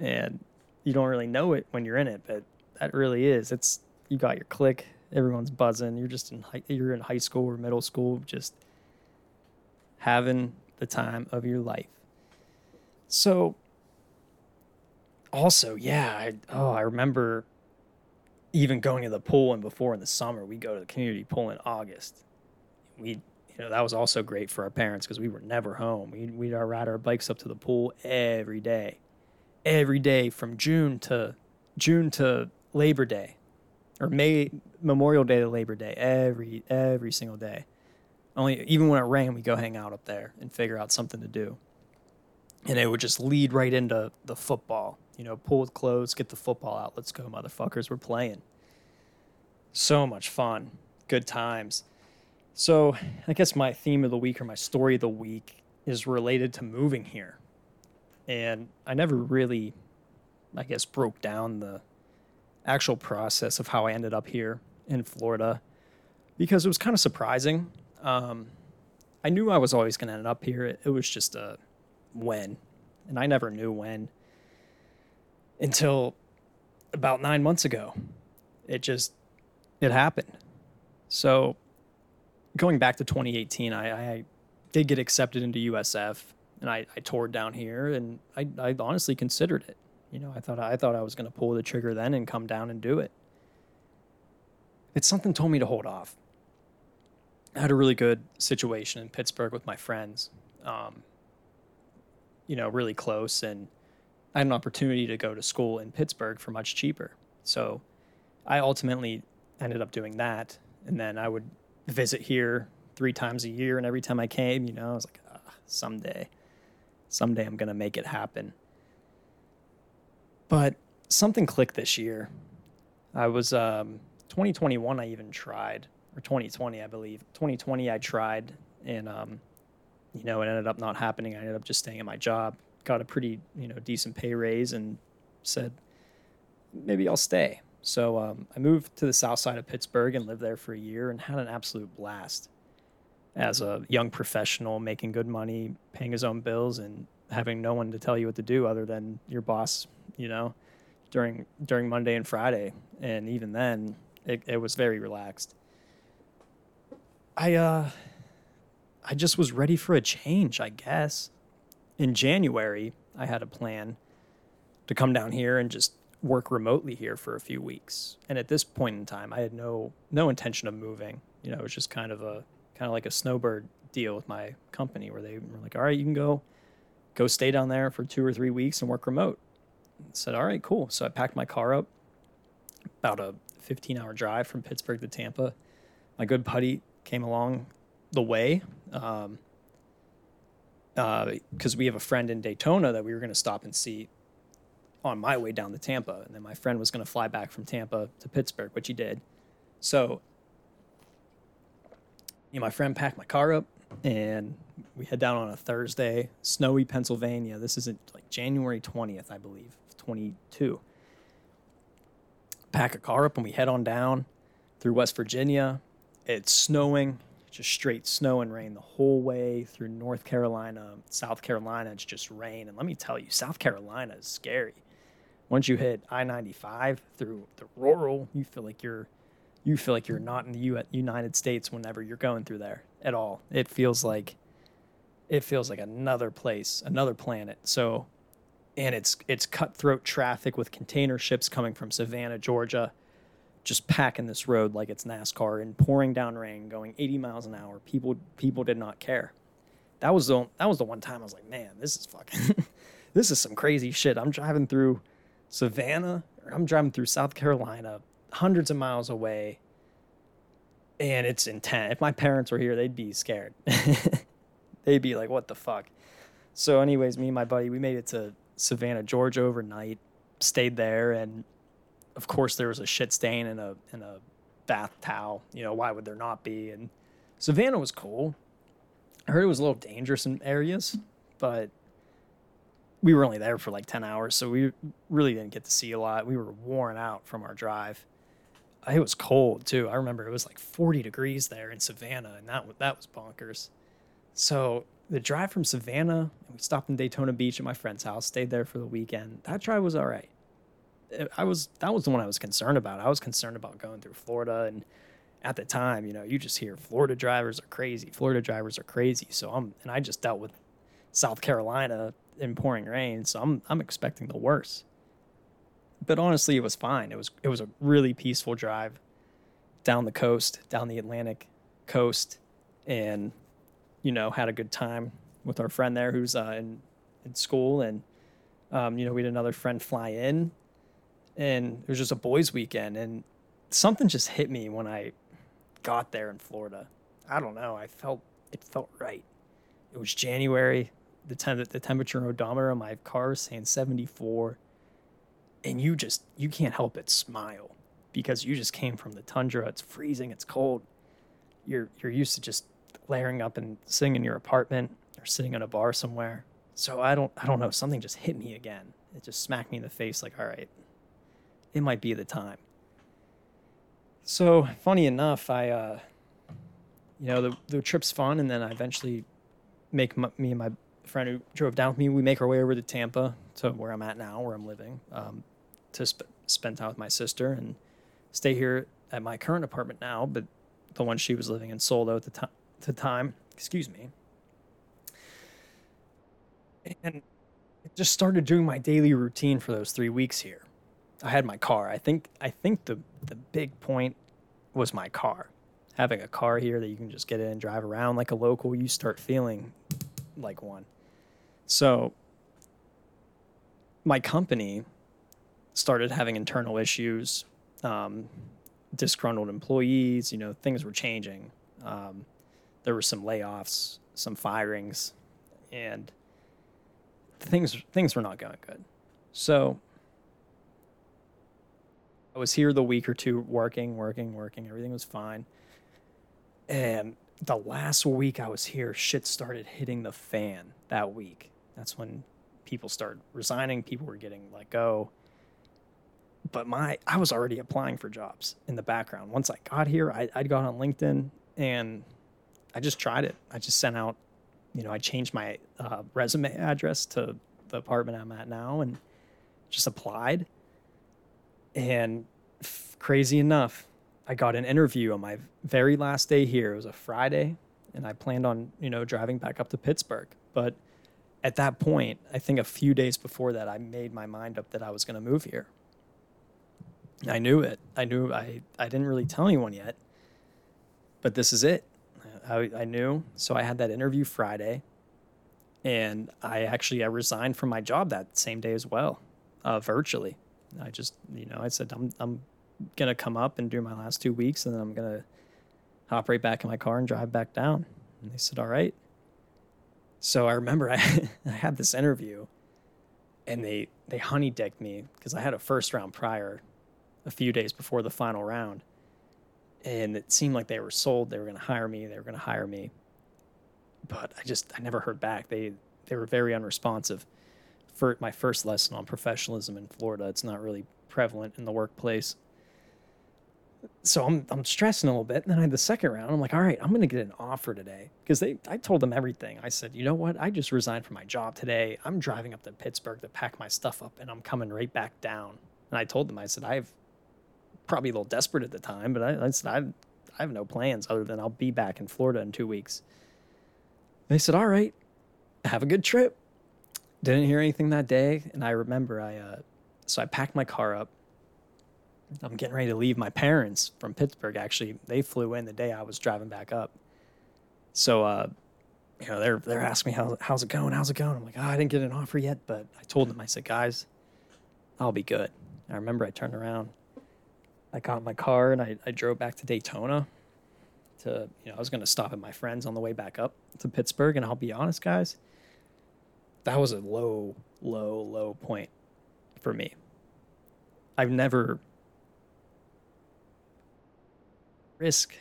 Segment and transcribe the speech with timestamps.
[0.00, 0.42] And
[0.84, 2.42] you don't really know it when you're in it, but
[2.80, 3.52] that really is.
[3.52, 5.96] It's you got your click, everyone's buzzing.
[5.96, 8.54] You're just in high, you're in high school or middle school, just
[10.04, 11.86] having the time of your life.
[13.08, 13.54] So,
[15.32, 17.46] also, yeah, I, oh, I remember
[18.52, 21.24] even going to the pool and before in the summer, we go to the community
[21.24, 22.18] pool in August.
[22.98, 23.20] We, you
[23.58, 26.10] know, that was also great for our parents because we were never home.
[26.10, 28.98] We, we'd uh, ride our bikes up to the pool every day,
[29.64, 31.34] every day from June to
[31.78, 33.36] June to Labor Day
[34.00, 34.50] or May
[34.82, 37.64] Memorial Day to Labor Day every every single day.
[38.36, 41.20] Only even when it rained, we'd go hang out up there and figure out something
[41.20, 41.56] to do.
[42.66, 44.98] And it would just lead right into the football.
[45.16, 46.94] You know, pull with clothes, get the football out.
[46.96, 47.90] Let's go, motherfuckers.
[47.90, 48.42] We're playing.
[49.72, 50.72] So much fun.
[51.06, 51.84] Good times.
[52.54, 56.06] So, I guess my theme of the week or my story of the week is
[56.06, 57.38] related to moving here.
[58.28, 59.74] And I never really,
[60.56, 61.80] I guess, broke down the
[62.64, 65.60] actual process of how I ended up here in Florida
[66.38, 67.70] because it was kind of surprising.
[68.04, 68.46] Um,
[69.24, 70.66] I knew I was always going to end up here.
[70.66, 71.58] It, it was just a
[72.12, 72.58] when,
[73.08, 74.08] and I never knew when
[75.58, 76.14] until
[76.92, 77.94] about nine months ago.
[78.68, 79.12] It just
[79.80, 80.32] it happened.
[81.08, 81.56] So
[82.56, 84.24] going back to 2018, I, I
[84.72, 86.22] did get accepted into USF,
[86.60, 89.76] and I, I toured down here, and I, I honestly considered it.
[90.10, 92.26] You know, I thought I thought I was going to pull the trigger then and
[92.26, 93.10] come down and do it.
[94.94, 96.14] It's something told me to hold off.
[97.54, 100.30] I had a really good situation in Pittsburgh with my friends,
[100.64, 101.02] um,
[102.46, 103.68] you know, really close, and
[104.34, 107.12] I had an opportunity to go to school in Pittsburgh for much cheaper.
[107.44, 107.80] So
[108.46, 109.22] I ultimately
[109.60, 111.48] ended up doing that, and then I would
[111.86, 115.06] visit here three times a year, and every time I came, you know, I was
[115.06, 116.28] like, ah, someday,
[117.08, 118.52] someday I'm gonna make it happen.
[120.48, 120.74] But
[121.08, 122.28] something clicked this year.
[123.14, 124.98] I was um, 2021.
[125.00, 127.20] I even tried, or 2020, I believe.
[127.34, 128.52] 2020, I tried,
[128.84, 129.40] and um,
[130.14, 131.34] you know, it ended up not happening.
[131.34, 132.56] I ended up just staying at my job.
[132.84, 134.98] Got a pretty, you know, decent pay raise, and
[135.42, 135.72] said,
[136.72, 137.60] maybe I'll stay.
[137.82, 140.78] So um, I moved to the south side of Pittsburgh and lived there for a
[140.78, 142.48] year and had an absolute blast
[143.36, 147.92] as a young professional, making good money, paying his own bills, and having no one
[147.92, 150.54] to tell you what to do other than your boss, you know,
[151.10, 152.72] during during Monday and Friday.
[153.00, 155.54] And even then, it, it was very relaxed.
[157.36, 157.90] I uh
[159.04, 161.30] I just was ready for a change, I guess.
[161.98, 163.96] In January, I had a plan
[164.86, 168.16] to come down here and just work remotely here for a few weeks.
[168.28, 171.20] And at this point in time, I had no no intention of moving.
[171.42, 174.28] You know, it was just kind of a kind of like a snowbird deal with
[174.28, 176.42] my company where they were like, "All right, you can go
[177.14, 179.38] go stay down there for 2 or 3 weeks and work remote."
[180.00, 181.86] I said, "All right, cool." So I packed my car up
[182.98, 185.54] about a 15-hour drive from Pittsburgh to Tampa.
[186.18, 187.66] My good buddy came along
[188.12, 188.62] the way.
[188.92, 189.38] Um,
[190.94, 193.74] because uh, we have a friend in Daytona that we were going to stop and
[193.74, 194.08] see
[195.04, 196.22] on my way down to Tampa.
[196.24, 198.92] And then my friend was going to fly back from Tampa to Pittsburgh, which he
[198.92, 199.20] did.
[199.80, 200.20] So,
[202.52, 203.66] you know, my friend packed my car up
[204.02, 204.54] and
[204.96, 207.58] we head down on a Thursday, snowy Pennsylvania.
[207.58, 210.80] This isn't like January 20th, I believe, 22.
[212.72, 214.24] Pack a car up and we head on down
[214.80, 215.80] through West Virginia.
[216.26, 217.18] It's snowing,
[217.50, 221.90] just straight snow and rain the whole way through North Carolina, South Carolina.
[221.90, 222.68] It's just rain.
[222.68, 224.74] And let me tell you, South Carolina is scary
[225.48, 229.08] once you hit I ninety five through the rural, you feel like you're
[229.62, 232.82] you feel like you're not in the U- United States whenever you're going through there
[233.02, 233.40] at all.
[233.50, 234.36] It feels like
[235.28, 237.58] it feels like another place, another planet.
[237.64, 238.06] So,
[238.76, 242.92] and it's it's cutthroat traffic with container ships coming from Savannah, Georgia,
[243.64, 247.54] just packing this road like it's NASCAR and pouring down rain, going 80 miles an
[247.54, 247.80] hour.
[247.80, 249.32] People people did not care.
[250.00, 252.66] That was the that was the one time I was like, man, this is fucking,
[253.14, 254.18] this is some crazy shit.
[254.18, 255.00] I'm driving through
[255.48, 258.00] Savannah, I'm driving through South Carolina,
[258.32, 259.58] hundreds of miles away,
[261.00, 261.92] and it's intense.
[261.92, 263.54] If my parents were here, they'd be scared.
[264.84, 265.86] they'd be like, "What the fuck?"
[266.52, 269.98] So, anyways, me and my buddy, we made it to Savannah, Georgia overnight,
[270.40, 271.44] stayed there, and
[272.16, 274.16] of course, there was a shit stain in a in a
[274.66, 275.42] bath towel.
[275.52, 276.70] You know, why would there not be?
[276.70, 276.90] And
[277.38, 278.34] Savannah was cool.
[279.26, 280.98] I heard it was a little dangerous in areas,
[281.38, 281.70] but
[283.02, 284.72] we were only there for like 10 hours, so we
[285.10, 286.26] really didn't get to see a lot.
[286.26, 288.04] We were worn out from our drive.
[288.90, 289.88] It was cold too.
[289.88, 293.68] I remember it was like 40 degrees there in Savannah, and that that was bonkers.
[294.34, 298.50] So the drive from Savannah, we stopped in Daytona Beach at my friend's house, stayed
[298.50, 299.40] there for the weekend.
[299.44, 300.28] That drive was all right.
[301.36, 303.00] I was that was the one I was concerned about.
[303.00, 304.84] I was concerned about going through Florida, and
[305.42, 308.10] at the time, you know, you just hear Florida drivers are crazy.
[308.12, 309.26] Florida drivers are crazy.
[309.30, 310.52] So I'm and I just dealt with
[311.12, 314.84] South Carolina in pouring rain, so I'm I'm expecting the worst.
[316.06, 317.12] But honestly, it was fine.
[317.12, 318.98] It was it was a really peaceful drive
[319.84, 321.46] down the coast, down the Atlantic
[321.86, 322.38] coast,
[322.86, 323.32] and
[324.02, 325.12] you know had a good time
[325.44, 326.80] with our friend there who's uh, in
[327.24, 328.02] in school, and
[328.72, 330.50] um, you know we had another friend fly in,
[331.36, 333.24] and it was just a boys' weekend, and
[333.70, 335.12] something just hit me when I
[335.82, 336.86] got there in Florida.
[337.28, 337.76] I don't know.
[337.76, 338.20] I felt
[338.52, 339.24] it felt right.
[339.92, 340.90] It was January
[341.26, 344.58] the tem- the temperature odometer on my car is saying 74
[345.64, 347.70] and you just you can't help but smile
[348.12, 350.82] because you just came from the tundra it's freezing it's cold
[351.66, 352.66] you're you're used to just
[353.08, 357.14] layering up and sitting in your apartment or sitting in a bar somewhere so i
[357.14, 359.90] don't i don't know something just hit me again it just smacked me in the
[359.90, 360.68] face like all right
[361.74, 362.56] it might be the time
[364.22, 365.98] so funny enough i uh
[367.20, 369.24] you know the the trip's fun and then i eventually
[369.92, 370.70] make my, me and my
[371.06, 372.08] friend who drove down with me.
[372.08, 375.00] We make our way over to Tampa, to where I'm at now, where I'm living,
[375.12, 375.44] um,
[375.92, 377.76] to sp- spend time with my sister and
[378.32, 380.26] stay here at my current apartment now.
[380.26, 380.44] But
[380.94, 382.50] the one she was living in Soldo at the time.
[382.80, 384.10] The time, excuse me.
[387.02, 387.22] And
[387.94, 390.60] just started doing my daily routine for those three weeks here.
[391.22, 391.88] I had my car.
[391.88, 394.16] I think I think the the big point
[394.74, 395.48] was my car.
[395.94, 398.34] Having a car here that you can just get in and drive around like a
[398.34, 399.72] local, you start feeling
[400.36, 400.84] like one.
[401.66, 402.12] So
[404.04, 404.84] my company
[405.72, 407.44] started having internal issues,
[407.82, 408.28] um,
[408.94, 410.32] disgruntled employees.
[410.32, 411.50] You know, things were changing.
[411.84, 412.26] Um,
[412.82, 415.14] there were some layoffs, some firings,
[415.72, 416.10] and
[417.40, 418.84] things things were not going good.
[419.32, 419.78] So
[422.34, 424.66] I was here the week or two working, working, working.
[424.68, 425.46] Everything was fine.
[426.68, 431.50] And the last week I was here, shit started hitting the fan that week.
[431.76, 432.24] That's when
[432.64, 435.10] people started resigning, people were getting let go.
[436.50, 439.30] But my I was already applying for jobs in the background.
[439.30, 442.02] Once I got here, I, I'd gone on LinkedIn and
[442.74, 443.36] I just tried it.
[443.50, 444.16] I just sent out,
[444.74, 447.36] you know, I changed my uh, resume address to
[447.68, 448.98] the apartment I'm at now and
[449.70, 450.46] just applied.
[451.74, 452.26] And
[452.62, 453.86] f- crazy enough,
[454.26, 456.72] I got an interview on my very last day here.
[456.72, 457.56] It was a Friday,
[457.92, 460.28] and I planned on, you know, driving back up to Pittsburgh.
[460.52, 460.74] But
[461.42, 464.70] at that point, I think a few days before that, I made my mind up
[464.70, 465.66] that I was going to move here.
[467.28, 467.78] I knew it.
[467.96, 469.96] I knew I, I didn't really tell anyone yet,
[471.22, 471.84] but this is it.
[472.48, 473.22] I, I knew.
[473.36, 474.82] So I had that interview Friday
[475.84, 479.20] and I actually, I resigned from my job that same day as well,
[479.64, 480.36] uh, virtually.
[480.80, 482.40] I just, you know, I said, I'm, I'm
[482.96, 485.24] going to come up and do my last two weeks and then I'm going to
[486.08, 487.86] hop right back in my car and drive back down.
[488.22, 488.94] And they said, all right.
[490.20, 492.46] So I remember I, I had this interview
[493.46, 496.62] and they, they honey decked me because I had a first round prior
[497.26, 498.82] a few days before the final round.
[499.84, 501.30] And it seemed like they were sold.
[501.30, 502.06] They were going to hire me.
[502.06, 502.90] They were going to hire me.
[504.08, 505.48] But I just, I never heard back.
[505.48, 505.72] They,
[506.06, 507.26] they were very unresponsive.
[507.94, 512.36] For my first lesson on professionalism in Florida, it's not really prevalent in the workplace.
[514.02, 515.44] So I'm, I'm stressing a little bit.
[515.44, 516.30] And then I had the second round.
[516.30, 518.10] I'm like, all right, I'm to get an offer today.
[518.24, 519.58] Because they, I told them everything.
[519.62, 520.40] I said, you know what?
[520.40, 521.98] I just resigned from my job today.
[522.04, 525.20] I'm driving up to Pittsburgh to pack my stuff up and I'm coming right back
[525.20, 525.58] down.
[525.90, 526.90] And I told them, I said, I've
[527.86, 529.78] probably a little desperate at the time, but I, I said, I,
[530.38, 533.02] I have no plans other than I'll be back in Florida in two weeks.
[534.28, 534.94] They said, all right,
[535.64, 536.36] have a good trip.
[537.24, 538.42] Didn't hear anything that day.
[538.52, 539.56] And I remember I, uh,
[540.06, 541.08] so I packed my car up.
[542.42, 543.16] I'm getting ready to leave.
[543.16, 546.92] My parents from Pittsburgh actually, they flew in the day I was driving back up.
[547.92, 548.48] So, uh,
[549.20, 550.92] you know, they're, they're asking me, how, how's it going?
[550.92, 551.36] How's it going?
[551.36, 553.64] I'm like, oh, I didn't get an offer yet, but I told them, I said,
[553.64, 554.06] guys,
[555.00, 555.50] I'll be good.
[555.88, 556.90] I remember I turned around
[557.94, 560.26] I got in my car and I, I drove back to Daytona.
[561.22, 563.38] To you know, I was going to stop at my friends on the way back
[563.38, 565.36] up to Pittsburgh, and I'll be honest, guys,
[566.64, 568.90] that was a low, low, low point
[569.60, 569.94] for me.
[571.16, 571.78] I've never
[574.98, 575.34] risk.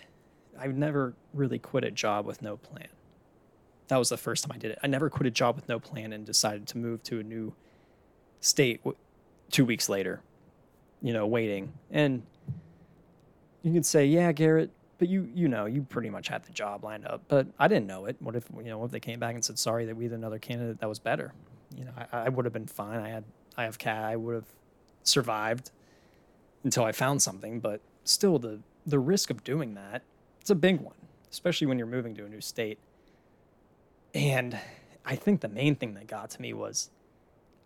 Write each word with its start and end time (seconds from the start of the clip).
I've 0.60 0.76
never 0.76 1.14
really 1.34 1.60
quit 1.60 1.84
a 1.84 1.92
job 1.92 2.26
with 2.26 2.42
no 2.42 2.58
plan. 2.58 2.90
That 3.88 3.98
was 3.98 4.10
the 4.10 4.18
first 4.18 4.44
time 4.44 4.56
I 4.56 4.58
did 4.60 4.72
it. 4.72 4.80
I 4.84 4.88
never 4.88 5.10
quit 5.10 5.28
a 5.28 5.32
job 5.32 5.56
with 5.56 5.68
no 5.68 5.80
plan 5.80 6.14
and 6.14 6.26
decided 6.26 6.68
to 6.68 6.78
move 6.78 7.04
to 7.04 7.20
a 7.20 7.24
new 7.24 7.54
state 8.40 8.82
two 9.52 9.66
weeks 9.66 9.90
later. 9.90 10.22
You 11.02 11.12
know, 11.14 11.28
waiting 11.28 11.74
and 11.92 12.24
you 13.62 13.74
could 13.74 13.86
say, 13.86 14.06
yeah, 14.06 14.32
Garrett, 14.32 14.72
but 14.98 15.10
you 15.10 15.30
you 15.34 15.48
know 15.48 15.66
you 15.66 15.84
pretty 15.84 16.10
much 16.10 16.28
had 16.28 16.44
the 16.44 16.52
job 16.52 16.84
lined 16.84 17.06
up. 17.06 17.22
But 17.28 17.48
I 17.60 17.68
didn't 17.68 17.88
know 17.88 18.06
it. 18.06 18.18
What 18.20 18.36
if 18.36 18.46
you 18.58 18.64
know 18.64 18.78
what 18.78 18.86
if 18.86 18.92
they 18.92 19.00
came 19.00 19.20
back 19.20 19.36
and 19.36 19.44
said 19.44 19.60
sorry 19.60 19.86
that 19.86 19.96
we 19.96 20.06
had 20.06 20.14
another 20.14 20.40
candidate 20.40 20.80
that 20.80 20.90
was 20.90 21.00
better? 21.00 21.34
You 21.76 21.86
know, 21.86 21.92
I, 22.12 22.26
I 22.26 22.30
would 22.30 22.46
have 22.46 22.54
been 22.54 22.68
fine. 22.68 23.00
I 23.00 23.10
had 23.10 23.24
I 23.58 23.64
have 23.64 23.78
cat. 23.78 24.04
I 24.04 24.16
would 24.16 24.36
have 24.36 24.48
survived 25.04 25.72
until 26.64 26.84
I 26.84 26.92
found 26.92 27.22
something. 27.22 27.60
But 27.60 27.82
still, 28.04 28.40
the 28.40 28.60
the 28.86 29.00
risk 29.00 29.30
of 29.30 29.44
doing 29.44 29.74
that 29.76 30.04
it's 30.44 30.50
a 30.50 30.56
big 30.56 30.82
one, 30.82 30.96
especially 31.32 31.68
when 31.68 31.78
you're 31.78 31.88
moving 31.88 32.14
to 32.16 32.26
a 32.26 32.28
new 32.28 32.42
state. 32.42 32.78
And 34.14 34.60
I 35.06 35.16
think 35.16 35.40
the 35.40 35.48
main 35.48 35.76
thing 35.76 35.94
that 35.94 36.06
got 36.06 36.32
to 36.32 36.42
me 36.42 36.52
was 36.52 36.90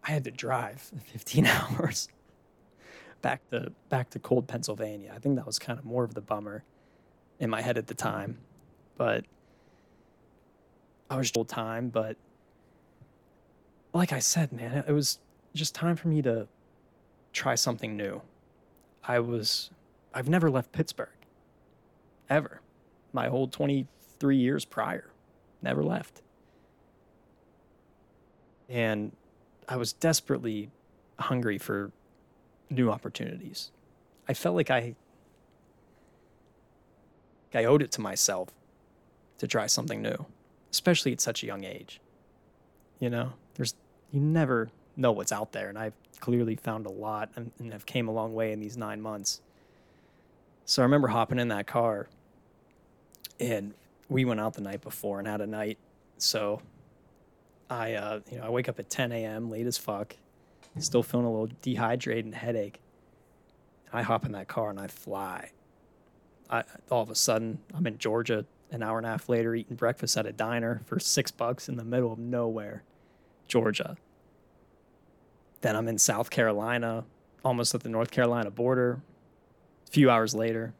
I 0.03 0.11
had 0.11 0.23
to 0.25 0.31
drive 0.31 0.79
15 1.05 1.45
hours 1.47 2.07
back 3.23 3.49
to 3.49 3.71
back 3.89 4.11
to 4.11 4.19
cold 4.19 4.47
Pennsylvania. 4.47 5.11
I 5.15 5.17
think 5.17 5.37
that 5.37 5.47
was 5.47 5.57
kind 5.57 5.79
of 5.79 5.85
more 5.85 6.03
of 6.03 6.13
the 6.13 6.21
bummer 6.21 6.65
in 7.39 7.49
my 7.49 7.61
head 7.61 7.77
at 7.77 7.87
the 7.87 7.93
time, 7.93 8.37
but 8.97 9.25
I 11.09 11.17
was 11.17 11.31
old 11.35 11.49
time. 11.49 11.89
But 11.89 12.17
like 13.93 14.11
I 14.11 14.19
said, 14.19 14.51
man, 14.51 14.83
it 14.87 14.91
was 14.91 15.19
just 15.53 15.75
time 15.75 15.95
for 15.95 16.07
me 16.07 16.21
to 16.23 16.47
try 17.33 17.55
something 17.55 17.95
new. 17.95 18.21
I 19.03 19.19
was 19.19 19.69
I've 20.13 20.29
never 20.29 20.49
left 20.49 20.71
Pittsburgh 20.71 21.09
ever. 22.29 22.61
My 23.13 23.27
whole 23.27 23.47
23 23.47 24.37
years 24.37 24.65
prior, 24.65 25.11
never 25.61 25.83
left. 25.83 26.21
And 28.69 29.11
I 29.69 29.77
was 29.77 29.93
desperately 29.93 30.69
hungry 31.19 31.57
for 31.57 31.91
new 32.69 32.89
opportunities. 32.89 33.71
I 34.27 34.33
felt 34.33 34.55
like 34.55 34.69
I 34.69 34.95
I 37.53 37.63
owed 37.65 37.81
it 37.81 37.91
to 37.93 38.01
myself 38.01 38.49
to 39.37 39.47
try 39.47 39.67
something 39.67 40.01
new, 40.01 40.25
especially 40.71 41.11
at 41.13 41.21
such 41.21 41.43
a 41.43 41.45
young 41.45 41.63
age. 41.63 41.99
You 42.99 43.09
know, 43.09 43.33
there's 43.55 43.75
you 44.11 44.19
never 44.19 44.69
know 44.95 45.11
what's 45.11 45.31
out 45.31 45.51
there, 45.51 45.69
and 45.69 45.77
I've 45.77 45.93
clearly 46.19 46.55
found 46.55 46.85
a 46.85 46.91
lot 46.91 47.29
and, 47.35 47.51
and 47.59 47.71
have 47.71 47.85
came 47.85 48.07
a 48.07 48.11
long 48.11 48.33
way 48.33 48.51
in 48.51 48.59
these 48.59 48.77
nine 48.77 49.01
months. 49.01 49.41
So 50.65 50.81
I 50.81 50.85
remember 50.85 51.07
hopping 51.07 51.39
in 51.39 51.47
that 51.49 51.67
car, 51.67 52.07
and 53.39 53.73
we 54.09 54.25
went 54.25 54.39
out 54.39 54.53
the 54.53 54.61
night 54.61 54.81
before 54.81 55.19
and 55.19 55.27
had 55.27 55.41
a 55.41 55.47
night. 55.47 55.77
So 56.17 56.61
I, 57.69 57.93
uh, 57.93 58.19
you 58.31 58.39
know, 58.39 58.45
I 58.45 58.49
wake 58.49 58.67
up 58.69 58.79
at 58.79 58.89
10 58.89 59.11
a.m. 59.11 59.49
late 59.49 59.67
as 59.67 59.77
fuck, 59.77 60.15
still 60.79 61.03
feeling 61.03 61.25
a 61.25 61.31
little 61.31 61.55
dehydrated 61.61 62.25
and 62.25 62.35
headache. 62.35 62.79
I 63.93 64.01
hop 64.01 64.25
in 64.25 64.33
that 64.33 64.47
car 64.47 64.69
and 64.69 64.79
I 64.79 64.87
fly. 64.87 65.51
I, 66.49 66.63
all 66.89 67.01
of 67.01 67.09
a 67.09 67.15
sudden, 67.15 67.59
I'm 67.73 67.85
in 67.87 67.97
Georgia 67.97 68.45
an 68.71 68.83
hour 68.83 68.97
and 68.97 69.05
a 69.05 69.09
half 69.09 69.29
later 69.29 69.55
eating 69.55 69.75
breakfast 69.75 70.17
at 70.17 70.25
a 70.25 70.31
diner 70.31 70.81
for 70.85 70.99
six 70.99 71.31
bucks 71.31 71.69
in 71.69 71.77
the 71.77 71.83
middle 71.83 72.11
of 72.11 72.19
nowhere, 72.19 72.83
Georgia. 73.47 73.97
Then 75.61 75.75
I'm 75.75 75.87
in 75.87 75.97
South 75.97 76.29
Carolina, 76.29 77.05
almost 77.43 77.73
at 77.73 77.81
the 77.81 77.89
North 77.89 78.11
Carolina 78.11 78.51
border. 78.51 79.01
A 79.87 79.91
few 79.91 80.09
hours 80.09 80.35
later, 80.35 80.73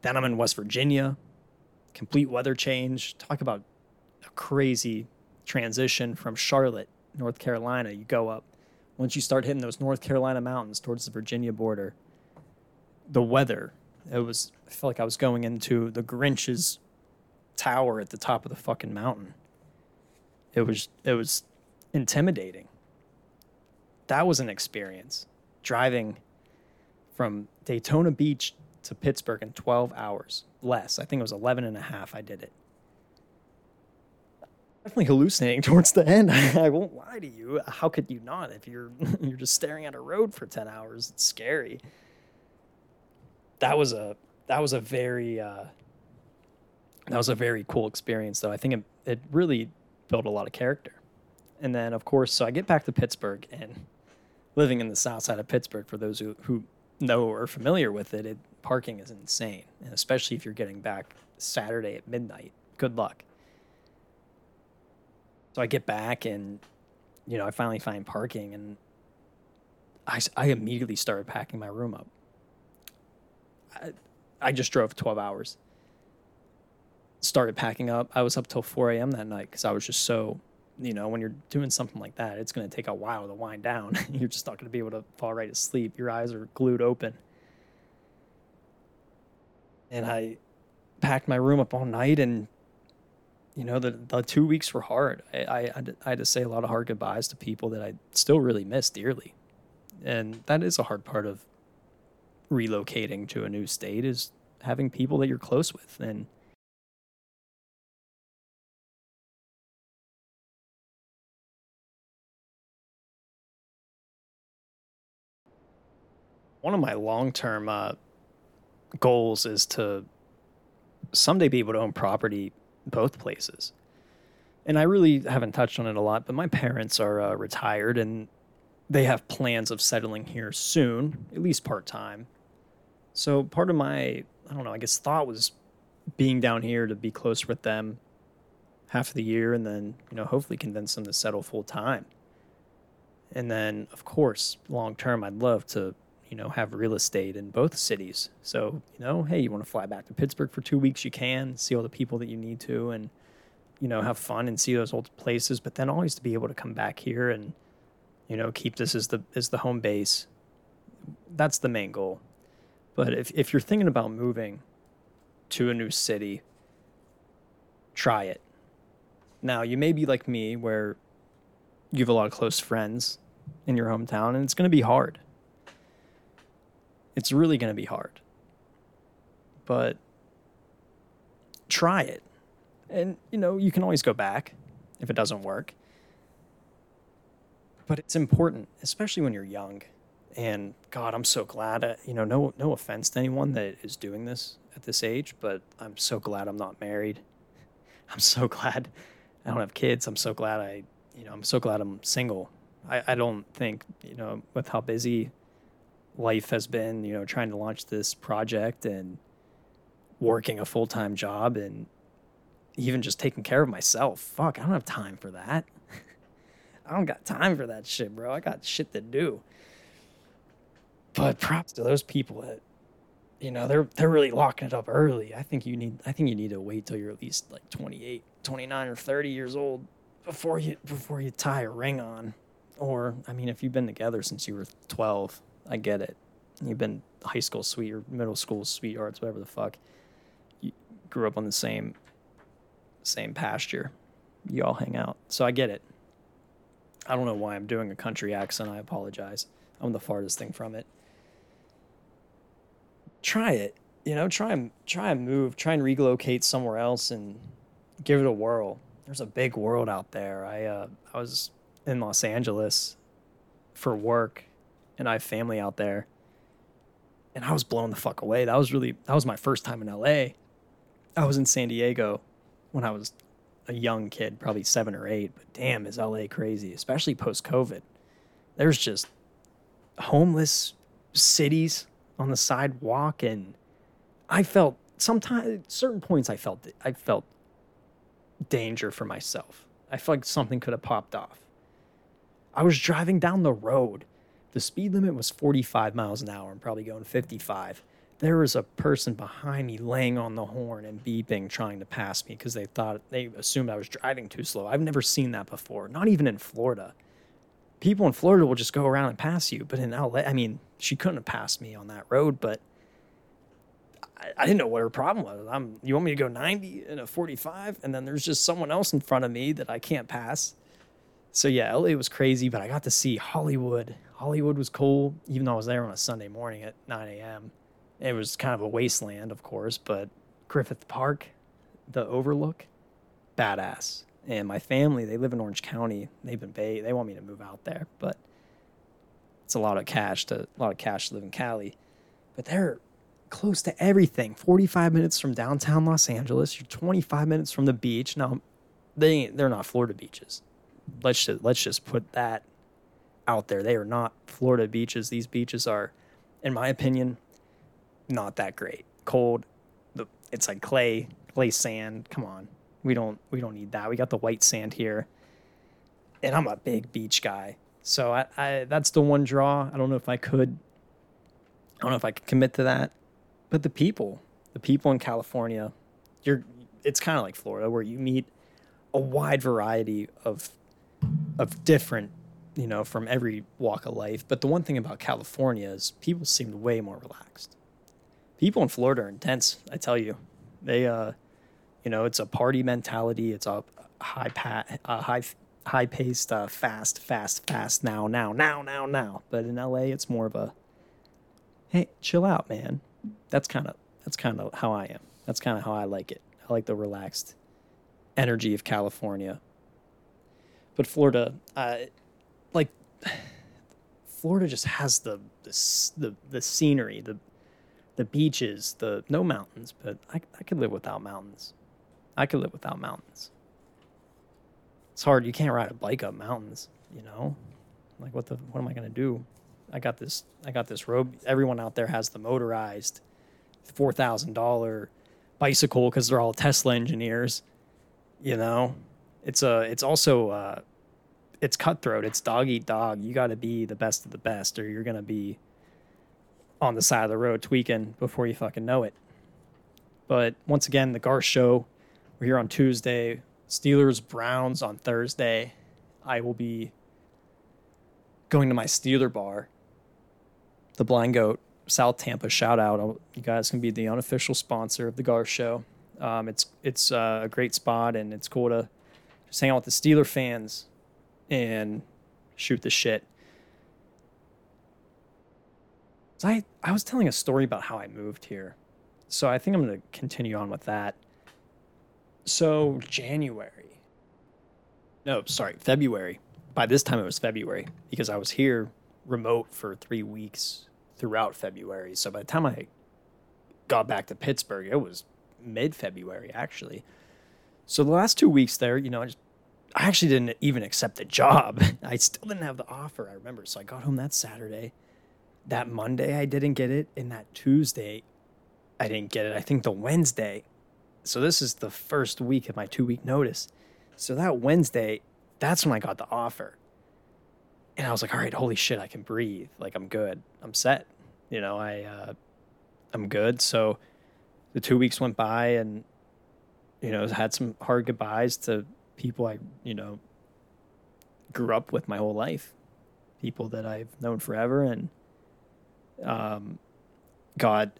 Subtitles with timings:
[0.00, 1.16] then I'm in West Virginia.
[1.94, 3.16] Complete weather change.
[3.18, 3.62] Talk about
[4.26, 5.06] a crazy
[5.44, 7.90] transition from Charlotte, North Carolina.
[7.90, 8.44] You go up.
[8.96, 11.94] Once you start hitting those North Carolina mountains towards the Virginia border,
[13.08, 13.72] the weather,
[14.10, 16.78] it was, I felt like I was going into the Grinch's
[17.56, 19.34] tower at the top of the fucking mountain.
[20.54, 21.44] It was, it was
[21.92, 22.68] intimidating.
[24.08, 25.26] That was an experience.
[25.62, 26.16] Driving
[27.16, 30.98] from Daytona Beach to Pittsburgh in 12 hours less.
[30.98, 32.14] I think it was 11 and a half.
[32.14, 32.52] I did it.
[34.84, 36.30] Definitely hallucinating towards the end.
[36.32, 37.60] I won't lie to you.
[37.66, 38.50] How could you not?
[38.50, 41.80] If you're you're just staring at a road for 10 hours, it's scary.
[43.62, 44.16] That was a
[44.48, 45.64] that was a very uh,
[47.06, 48.50] that was a very cool experience though.
[48.50, 49.68] I think it, it really
[50.08, 50.94] built a lot of character.
[51.60, 53.86] And then of course, so I get back to Pittsburgh and
[54.56, 56.64] living in the south side of Pittsburgh for those who, who
[56.98, 60.80] know or are familiar with it, it parking is insane, and especially if you're getting
[60.80, 62.50] back Saturday at midnight.
[62.78, 63.22] Good luck.
[65.52, 66.58] So I get back and
[67.28, 68.76] you know I finally find parking and
[70.04, 72.08] I, I immediately started packing my room up.
[74.40, 75.56] I, just drove 12 hours.
[77.20, 78.10] Started packing up.
[78.14, 79.12] I was up till 4 a.m.
[79.12, 80.40] that night because I was just so,
[80.80, 83.34] you know, when you're doing something like that, it's going to take a while to
[83.34, 83.96] wind down.
[84.12, 85.96] you're just not going to be able to fall right asleep.
[85.96, 87.14] Your eyes are glued open
[89.92, 90.38] and I
[91.00, 92.48] packed my room up all night and
[93.54, 95.22] you know the the two weeks were hard.
[95.32, 97.94] I, I, I had to say a lot of hard goodbyes to people that I
[98.12, 99.34] still really miss dearly,
[100.02, 101.44] and that is a hard part of
[102.52, 104.30] relocating to a new state is
[104.62, 106.26] having people that you're close with and.
[116.60, 117.94] One of my long term uh,
[119.00, 120.04] goals is to
[121.12, 122.52] someday be able to own property
[122.86, 123.72] both places.
[124.64, 127.98] And I really haven't touched on it a lot, but my parents are uh, retired
[127.98, 128.28] and
[128.88, 132.26] they have plans of settling here soon, at least part time.
[133.12, 135.52] So part of my, I don't know, I guess thought was
[136.16, 137.98] being down here to be close with them
[138.88, 142.04] half of the year and then, you know, hopefully convince them to settle full time.
[143.34, 145.94] And then, of course, long term, I'd love to
[146.32, 148.30] you know, have real estate in both cities.
[148.40, 151.10] So, you know, hey, you want to fly back to Pittsburgh for two weeks, you
[151.10, 153.10] can see all the people that you need to and,
[153.80, 156.48] you know, have fun and see those old places, but then always to be able
[156.48, 157.52] to come back here and,
[158.28, 160.26] you know, keep this as the as the home base.
[161.36, 162.18] That's the main goal.
[162.94, 164.60] But if, if you're thinking about moving
[165.50, 166.42] to a new city,
[167.94, 168.40] try it.
[169.40, 170.96] Now, you may be like me where
[171.90, 173.18] you have a lot of close friends
[173.66, 175.18] in your hometown and it's going to be hard
[177.16, 178.20] it's really going to be hard.
[179.66, 179.96] But
[181.68, 182.22] try it.
[182.90, 184.54] And, you know, you can always go back
[185.00, 185.74] if it doesn't work.
[187.86, 189.82] But it's important, especially when you're young.
[190.36, 191.84] And God, I'm so glad.
[191.84, 195.34] Uh, you know, no, no offense to anyone that is doing this at this age,
[195.40, 197.20] but I'm so glad I'm not married.
[198.10, 198.88] I'm so glad
[199.44, 200.06] I don't have kids.
[200.06, 200.84] I'm so glad I,
[201.16, 202.50] you know, I'm so glad I'm single.
[202.88, 205.30] I, I don't think, you know, with how busy
[206.16, 209.18] life has been, you know, trying to launch this project and
[210.20, 211.86] working a full time job and
[212.76, 214.20] even just taking care of myself.
[214.20, 215.64] Fuck, I don't have time for that.
[216.86, 218.32] I don't got time for that shit, bro.
[218.32, 219.42] I got shit to do.
[221.14, 222.60] But props to those people that,
[223.40, 225.34] you know, they're they're really locking it up early.
[225.34, 227.68] I think you need I think you need to wait till you're at least like
[227.70, 229.86] 28, 29 or 30 years old
[230.24, 232.34] before you before you tie a ring on.
[232.78, 236.16] Or I mean, if you've been together since you were 12, I get it.
[236.64, 239.76] You've been high school sweet or middle school sweethearts, whatever the fuck.
[240.60, 240.72] You
[241.10, 241.94] grew up on the same
[243.02, 243.90] same pasture.
[244.48, 245.16] You all hang out.
[245.28, 245.82] So I get it.
[247.06, 248.70] I don't know why I'm doing a country accent.
[248.70, 249.46] I apologize.
[249.80, 250.86] I'm the farthest thing from it.
[253.22, 253.76] Try it.
[254.04, 257.38] You know, try and try and move, try and relocate somewhere else and
[258.02, 258.80] give it a whirl.
[259.06, 260.44] There's a big world out there.
[260.44, 261.50] I uh, I was
[261.86, 262.96] in Los Angeles
[263.74, 264.44] for work
[264.98, 266.06] and I have family out there.
[267.34, 268.44] And I was blown the fuck away.
[268.44, 270.34] That was really that was my first time in LA.
[271.16, 272.20] I was in San Diego
[272.72, 273.12] when I was
[273.68, 275.32] a young kid, probably seven or eight.
[275.34, 277.82] But damn, is LA crazy, especially post COVID.
[278.56, 279.08] There's just
[279.98, 280.74] homeless
[281.12, 281.86] cities
[282.18, 283.54] on the sidewalk and
[284.28, 287.24] I felt sometimes certain points I felt I felt
[288.48, 289.66] danger for myself.
[289.90, 291.40] I felt like something could have popped off.
[292.54, 294.04] I was driving down the road.
[294.52, 296.50] The speed limit was 45 miles an hour.
[296.50, 297.82] I'm probably going 55.
[298.18, 302.26] There was a person behind me laying on the horn and beeping, trying to pass
[302.28, 304.66] me because they thought they assumed I was driving too slow.
[304.66, 306.94] I've never seen that before, not even in Florida.
[307.82, 310.60] People in Florida will just go around and pass you, but in LA, I mean,
[310.78, 312.60] she couldn't have passed me on that road, but
[314.16, 315.48] I, I didn't know what her problem was.
[315.50, 318.70] I'm, you want me to go 90 in a 45, and then there's just someone
[318.70, 320.54] else in front of me that I can't pass.
[321.32, 323.96] So yeah, LA was crazy, but I got to see Hollywood.
[324.14, 327.50] Hollywood was cool, even though I was there on a Sunday morning at 9 a.m.
[327.98, 330.08] It was kind of a wasteland, of course, but
[330.46, 331.26] Griffith Park,
[331.90, 332.66] the overlook,
[333.36, 334.04] badass.
[334.28, 336.08] And my family, they live in Orange County.
[336.22, 336.80] They've been bay.
[336.80, 338.16] They want me to move out there, but
[339.44, 341.74] it's a lot of cash to a lot of cash to live in Cali.
[342.36, 342.78] But they're
[343.30, 344.34] close to everything.
[344.34, 346.60] 45 minutes from downtown Los Angeles.
[346.60, 348.16] You're 25 minutes from the beach.
[348.16, 348.40] Now,
[348.96, 350.42] they they're not Florida beaches.
[351.02, 352.44] Let's just, let's just put that
[353.26, 353.62] out there.
[353.62, 355.08] They are not Florida beaches.
[355.08, 355.92] These beaches are,
[356.42, 357.16] in my opinion,
[358.08, 358.84] not that great.
[359.04, 359.46] Cold.
[359.94, 362.08] The it's like clay, clay sand.
[362.10, 362.48] Come on,
[362.82, 363.88] we don't we don't need that.
[363.88, 365.06] We got the white sand here,
[366.22, 367.56] and I'm a big beach guy.
[367.82, 369.70] So I, I that's the one draw.
[369.72, 370.58] I don't know if I could.
[371.78, 372.92] I don't know if I could commit to that,
[373.50, 375.72] but the people, the people in California,
[376.22, 376.44] you're.
[376.84, 378.26] It's kind of like Florida, where you meet
[378.92, 380.50] a wide variety of
[381.38, 382.10] of different
[382.54, 384.28] you know, from every walk of life.
[384.28, 387.56] But the one thing about California is people seem way more relaxed
[388.42, 389.58] people in Florida are intense.
[389.70, 390.16] I tell you,
[390.60, 391.12] they, uh,
[391.84, 393.32] you know, it's a party mentality.
[393.32, 393.64] It's a
[394.00, 395.22] high pat, uh, high,
[395.66, 397.84] high paced, uh, fast, fast, fast.
[397.84, 399.22] Now, now, now, now, now.
[399.30, 400.52] But in LA, it's more of a,
[401.68, 402.80] hey, chill out, man.
[403.30, 405.00] That's kind of that's kind of how I am.
[405.26, 406.20] That's kind of how I like it.
[406.48, 407.34] I like the relaxed
[408.16, 409.40] energy of California.
[410.76, 411.78] But Florida, uh,
[412.52, 412.68] like
[414.06, 415.50] Florida, just has the the
[415.96, 417.18] the, the scenery, the
[417.96, 421.54] the beaches, the no mountains, but I, I could live without mountains.
[422.16, 423.30] I could live without mountains.
[424.92, 425.24] It's hard.
[425.24, 427.34] You can't ride a bike up mountains, you know?
[427.98, 429.24] Like what the what am I gonna do?
[429.72, 433.00] I got this I got this road everyone out there has the motorized
[433.64, 434.90] four thousand dollar
[435.38, 437.42] bicycle because they're all Tesla engineers.
[438.22, 438.74] You know?
[439.24, 440.60] It's a it's also uh
[441.40, 443.02] it's cutthroat, it's dog eat dog.
[443.02, 445.38] You gotta be the best of the best or you're gonna be
[446.60, 448.94] on the side of the road tweaking before you fucking know it.
[450.06, 451.66] But once again, the Gar show,
[452.22, 453.20] we're here on Tuesday.
[453.48, 455.54] Steelers Browns on Thursday.
[456.06, 456.70] I will be
[458.28, 459.48] going to my Steeler bar,
[460.76, 462.28] the Blind Goat, South Tampa.
[462.28, 463.00] Shout out!
[463.14, 465.64] You guys can be the unofficial sponsor of the Gar show.
[465.98, 468.68] Um, it's it's uh, a great spot and it's cool to
[469.26, 470.66] just hang out with the Steeler fans
[471.28, 471.82] and
[472.36, 473.02] shoot the shit.
[476.18, 478.54] So I, I was telling a story about how I moved here.
[479.08, 480.94] So I think I'm going to continue on with that.
[482.24, 483.80] So January.
[485.04, 486.20] No, sorry, February.
[486.54, 488.70] By this time it was February because I was here
[489.06, 491.96] remote for three weeks throughout February.
[491.96, 492.66] So by the time I
[493.68, 495.04] got back to Pittsburgh, it was
[495.44, 496.84] mid February actually.
[497.66, 499.18] So the last two weeks there, you know, I just
[499.74, 501.62] I actually didn't even accept the job.
[501.82, 503.46] I still didn't have the offer, I remember.
[503.46, 504.72] So I got home that Saturday
[505.46, 508.02] that Monday I didn't get it, and that Tuesday
[508.78, 509.36] I didn't get it.
[509.36, 510.44] I think the Wednesday.
[511.04, 513.48] So this is the first week of my two week notice.
[513.96, 515.00] So that Wednesday,
[515.38, 516.56] that's when I got the offer.
[517.76, 519.48] And I was like, all right, holy shit, I can breathe.
[519.58, 520.22] Like I'm good.
[520.42, 520.86] I'm set.
[521.30, 522.12] You know, I uh
[522.92, 523.40] I'm good.
[523.40, 523.78] So
[524.52, 525.84] the two weeks went by and
[526.80, 530.00] you know, had some hard goodbyes to people I, you know,
[531.32, 532.52] grew up with my whole life.
[533.20, 534.88] People that I've known forever and
[536.04, 536.58] um,
[537.38, 537.70] got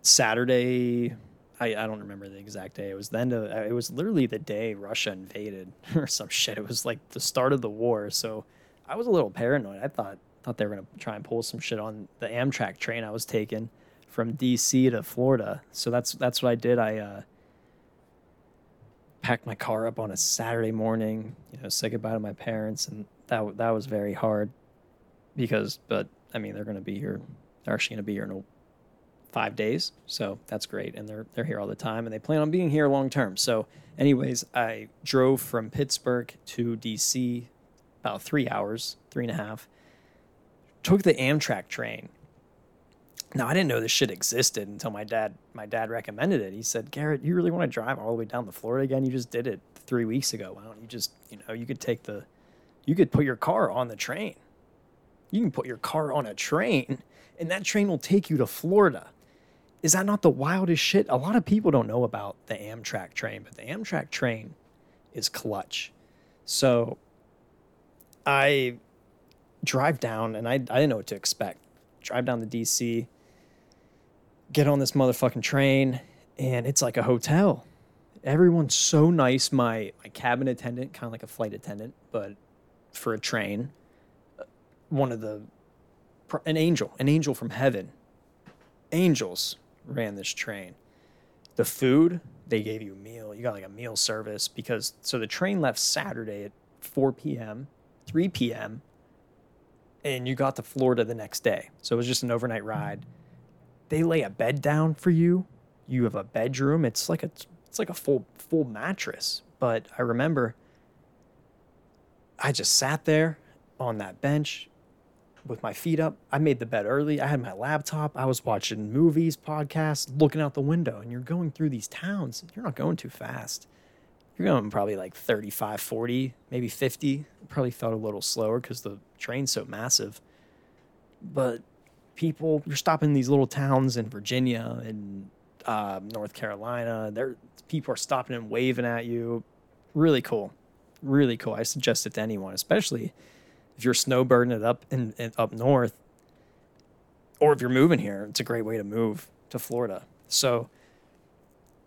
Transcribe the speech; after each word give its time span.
Saturday. 0.00 1.14
I, 1.60 1.74
I 1.74 1.86
don't 1.86 2.00
remember 2.00 2.28
the 2.28 2.38
exact 2.38 2.74
day. 2.74 2.90
It 2.90 2.94
was 2.94 3.08
then 3.08 3.30
to, 3.30 3.66
it 3.66 3.72
was 3.72 3.90
literally 3.90 4.26
the 4.26 4.38
day 4.38 4.74
Russia 4.74 5.12
invaded 5.12 5.72
or 5.96 6.06
some 6.06 6.28
shit. 6.28 6.58
It 6.58 6.66
was 6.66 6.84
like 6.84 6.98
the 7.10 7.20
start 7.20 7.52
of 7.52 7.60
the 7.60 7.70
war. 7.70 8.10
So 8.10 8.44
I 8.86 8.96
was 8.96 9.06
a 9.06 9.10
little 9.10 9.30
paranoid. 9.30 9.82
I 9.82 9.88
thought 9.88 10.18
thought 10.42 10.56
they 10.56 10.64
were 10.66 10.76
gonna 10.76 10.86
try 10.98 11.16
and 11.16 11.24
pull 11.24 11.42
some 11.42 11.60
shit 11.60 11.78
on 11.78 12.08
the 12.20 12.28
Amtrak 12.28 12.78
train 12.78 13.04
I 13.04 13.10
was 13.10 13.24
taking 13.24 13.68
from 14.08 14.34
DC 14.34 14.90
to 14.90 15.02
Florida. 15.02 15.62
So 15.72 15.90
that's 15.90 16.12
that's 16.12 16.42
what 16.42 16.50
I 16.50 16.54
did. 16.54 16.78
I 16.78 16.98
uh, 16.98 17.22
packed 19.20 19.46
my 19.46 19.54
car 19.54 19.86
up 19.86 19.98
on 19.98 20.10
a 20.10 20.16
Saturday 20.16 20.72
morning. 20.72 21.36
You 21.52 21.60
know, 21.62 21.68
say 21.68 21.90
goodbye 21.90 22.12
to 22.12 22.20
my 22.20 22.32
parents, 22.32 22.88
and 22.88 23.04
that 23.26 23.56
that 23.58 23.70
was 23.70 23.86
very 23.86 24.14
hard 24.14 24.50
because, 25.36 25.78
but 25.88 26.08
I 26.32 26.38
mean, 26.38 26.54
they're 26.54 26.64
to 26.64 26.80
be 26.80 26.98
here. 26.98 27.20
They're 27.64 27.74
actually 27.74 27.96
to 27.96 28.02
be 28.02 28.14
here 28.14 28.24
in 28.24 28.30
five 29.38 29.56
days, 29.56 29.92
so 30.06 30.40
that's 30.48 30.66
great. 30.66 30.96
And 30.96 31.08
they're 31.08 31.26
they're 31.34 31.44
here 31.44 31.60
all 31.60 31.68
the 31.68 31.76
time, 31.76 32.06
and 32.06 32.12
they 32.14 32.18
plan 32.18 32.40
on 32.42 32.50
being 32.50 32.70
here 32.70 32.88
long 32.88 33.10
term. 33.10 33.36
So, 33.36 33.66
anyways, 33.98 34.44
I 34.54 34.88
drove 35.04 35.40
from 35.40 35.70
Pittsburgh 35.70 36.34
to 36.46 36.76
DC 36.76 37.44
about 38.00 38.22
three 38.22 38.48
hours, 38.48 38.96
three 39.12 39.24
and 39.24 39.30
a 39.32 39.36
half. 39.36 39.68
Took 40.82 41.02
the 41.04 41.14
Amtrak 41.14 41.68
train, 41.68 42.08
Now 43.34 43.46
I 43.48 43.54
didn't 43.54 43.68
know 43.68 43.80
this 43.80 43.92
shit 43.92 44.10
existed 44.10 44.68
until 44.68 44.90
my 44.90 45.04
dad 45.04 45.34
my 45.54 45.66
dad 45.66 45.90
recommended 45.90 46.40
it. 46.42 46.52
He 46.52 46.62
said, 46.62 46.90
"Garrett, 46.90 47.22
you 47.24 47.34
really 47.36 47.50
want 47.52 47.64
to 47.70 47.72
drive 47.74 47.98
all 47.98 48.08
the 48.08 48.14
way 48.14 48.24
down 48.26 48.46
to 48.46 48.52
Florida 48.52 48.84
again? 48.84 49.04
You 49.04 49.12
just 49.12 49.30
did 49.30 49.46
it 49.46 49.60
3 49.86 50.04
weeks 50.06 50.34
ago. 50.34 50.52
Why 50.54 50.64
don't 50.64 50.80
you 50.80 50.88
just, 50.88 51.12
you 51.30 51.38
know, 51.48 51.54
you 51.54 51.66
could 51.66 51.80
take 51.80 52.04
the 52.04 52.24
you 52.86 52.94
could 52.96 53.12
put 53.12 53.24
your 53.24 53.36
car 53.36 53.70
on 53.70 53.88
the 53.88 53.96
train. 53.96 54.34
You 55.30 55.42
can 55.42 55.52
put 55.52 55.66
your 55.66 55.78
car 55.78 56.12
on 56.12 56.26
a 56.26 56.34
train 56.34 57.02
and 57.40 57.50
that 57.50 57.64
train 57.64 57.88
will 57.88 57.98
take 57.98 58.30
you 58.30 58.36
to 58.38 58.46
Florida." 58.46 59.08
Is 59.82 59.92
that 59.92 60.06
not 60.06 60.22
the 60.22 60.30
wildest 60.30 60.82
shit? 60.82 61.06
A 61.08 61.16
lot 61.16 61.36
of 61.36 61.44
people 61.44 61.70
don't 61.70 61.86
know 61.86 62.04
about 62.04 62.36
the 62.46 62.54
Amtrak 62.54 63.14
train, 63.14 63.42
but 63.44 63.54
the 63.56 63.62
Amtrak 63.62 64.10
train 64.10 64.54
is 65.14 65.28
clutch. 65.28 65.92
So 66.44 66.98
I 68.26 68.78
drive 69.64 70.00
down 70.00 70.34
and 70.34 70.48
I, 70.48 70.54
I 70.54 70.58
didn't 70.58 70.90
know 70.90 70.96
what 70.96 71.06
to 71.08 71.14
expect. 71.14 71.58
Drive 72.00 72.24
down 72.24 72.40
to 72.40 72.46
DC, 72.46 73.06
get 74.52 74.66
on 74.66 74.78
this 74.78 74.92
motherfucking 74.92 75.42
train, 75.42 76.00
and 76.38 76.66
it's 76.66 76.82
like 76.82 76.96
a 76.96 77.02
hotel. 77.02 77.64
Everyone's 78.24 78.74
so 78.74 79.10
nice. 79.10 79.52
My 79.52 79.92
my 80.02 80.10
cabin 80.10 80.48
attendant, 80.48 80.92
kind 80.92 81.04
of 81.04 81.12
like 81.12 81.22
a 81.22 81.26
flight 81.26 81.52
attendant, 81.54 81.94
but 82.10 82.34
for 82.92 83.14
a 83.14 83.18
train. 83.18 83.72
Uh, 84.38 84.44
one 84.88 85.12
of 85.12 85.20
the 85.20 85.42
an 86.46 86.56
angel, 86.56 86.94
an 86.98 87.08
angel 87.08 87.34
from 87.34 87.50
heaven. 87.50 87.90
Angels 88.92 89.56
ran 89.88 90.14
this 90.14 90.28
train. 90.28 90.74
The 91.56 91.64
food, 91.64 92.20
they 92.46 92.62
gave 92.62 92.82
you 92.82 92.92
a 92.92 92.96
meal. 92.96 93.34
You 93.34 93.42
got 93.42 93.54
like 93.54 93.64
a 93.64 93.68
meal 93.68 93.96
service 93.96 94.48
because 94.48 94.94
so 95.00 95.18
the 95.18 95.26
train 95.26 95.60
left 95.60 95.78
Saturday 95.78 96.44
at 96.44 96.52
4 96.80 97.12
p.m., 97.12 97.68
3 98.06 98.28
p.m., 98.28 98.82
and 100.04 100.28
you 100.28 100.34
got 100.34 100.56
to 100.56 100.62
Florida 100.62 101.04
the 101.04 101.14
next 101.14 101.40
day. 101.40 101.70
So 101.82 101.96
it 101.96 101.98
was 101.98 102.06
just 102.06 102.22
an 102.22 102.30
overnight 102.30 102.64
ride. 102.64 103.04
They 103.88 104.02
lay 104.02 104.22
a 104.22 104.30
bed 104.30 104.62
down 104.62 104.94
for 104.94 105.10
you. 105.10 105.46
You 105.88 106.04
have 106.04 106.14
a 106.14 106.24
bedroom. 106.24 106.84
It's 106.84 107.08
like 107.08 107.22
a 107.22 107.30
it's 107.66 107.78
like 107.78 107.90
a 107.90 107.94
full 107.94 108.24
full 108.36 108.64
mattress. 108.64 109.42
But 109.58 109.86
I 109.98 110.02
remember 110.02 110.54
I 112.38 112.52
just 112.52 112.74
sat 112.74 113.04
there 113.04 113.38
on 113.80 113.98
that 113.98 114.20
bench 114.20 114.68
with 115.48 115.62
my 115.62 115.72
feet 115.72 115.98
up. 116.00 116.16
I 116.30 116.38
made 116.38 116.58
the 116.58 116.66
bed 116.66 116.86
early. 116.86 117.20
I 117.20 117.26
had 117.26 117.40
my 117.42 117.52
laptop. 117.52 118.16
I 118.16 118.24
was 118.24 118.44
watching 118.44 118.92
movies, 118.92 119.36
podcasts, 119.36 120.10
looking 120.20 120.40
out 120.40 120.54
the 120.54 120.60
window. 120.60 121.00
And 121.00 121.10
you're 121.10 121.20
going 121.20 121.50
through 121.50 121.70
these 121.70 121.88
towns. 121.88 122.44
You're 122.54 122.64
not 122.64 122.76
going 122.76 122.96
too 122.96 123.10
fast. 123.10 123.66
You're 124.36 124.46
going 124.46 124.70
probably 124.70 124.96
like 124.96 125.14
35, 125.14 125.80
40, 125.80 126.34
maybe 126.50 126.68
50. 126.68 127.24
Probably 127.48 127.70
felt 127.70 127.92
a 127.92 127.96
little 127.96 128.22
slower 128.22 128.60
because 128.60 128.82
the 128.82 128.98
train's 129.18 129.50
so 129.50 129.64
massive. 129.64 130.20
But 131.20 131.62
people, 132.14 132.62
you're 132.66 132.76
stopping 132.76 133.14
these 133.14 133.28
little 133.28 133.48
towns 133.48 133.96
in 133.96 134.08
Virginia 134.08 134.80
and 134.84 135.28
uh, 135.64 136.00
North 136.14 136.34
Carolina. 136.34 137.10
There, 137.12 137.36
people 137.68 137.92
are 137.92 137.96
stopping 137.96 138.36
and 138.36 138.48
waving 138.48 138.84
at 138.84 139.06
you. 139.06 139.42
Really 139.94 140.22
cool, 140.22 140.52
really 141.02 141.36
cool. 141.36 141.54
I 141.54 141.64
suggest 141.64 142.06
it 142.06 142.14
to 142.14 142.20
anyone, 142.20 142.54
especially 142.54 143.12
if 143.78 143.84
you're 143.84 143.94
snowbirding 143.94 144.52
it 144.52 144.64
up 144.64 144.84
in, 144.90 145.14
in 145.18 145.32
up 145.38 145.52
north, 145.52 145.94
or 147.38 147.52
if 147.52 147.60
you're 147.60 147.70
moving 147.70 148.00
here. 148.00 148.26
It's 148.28 148.40
a 148.40 148.44
great 148.44 148.62
way 148.62 148.76
to 148.76 148.84
move 148.84 149.28
to 149.50 149.58
Florida. 149.58 150.04
So 150.26 150.68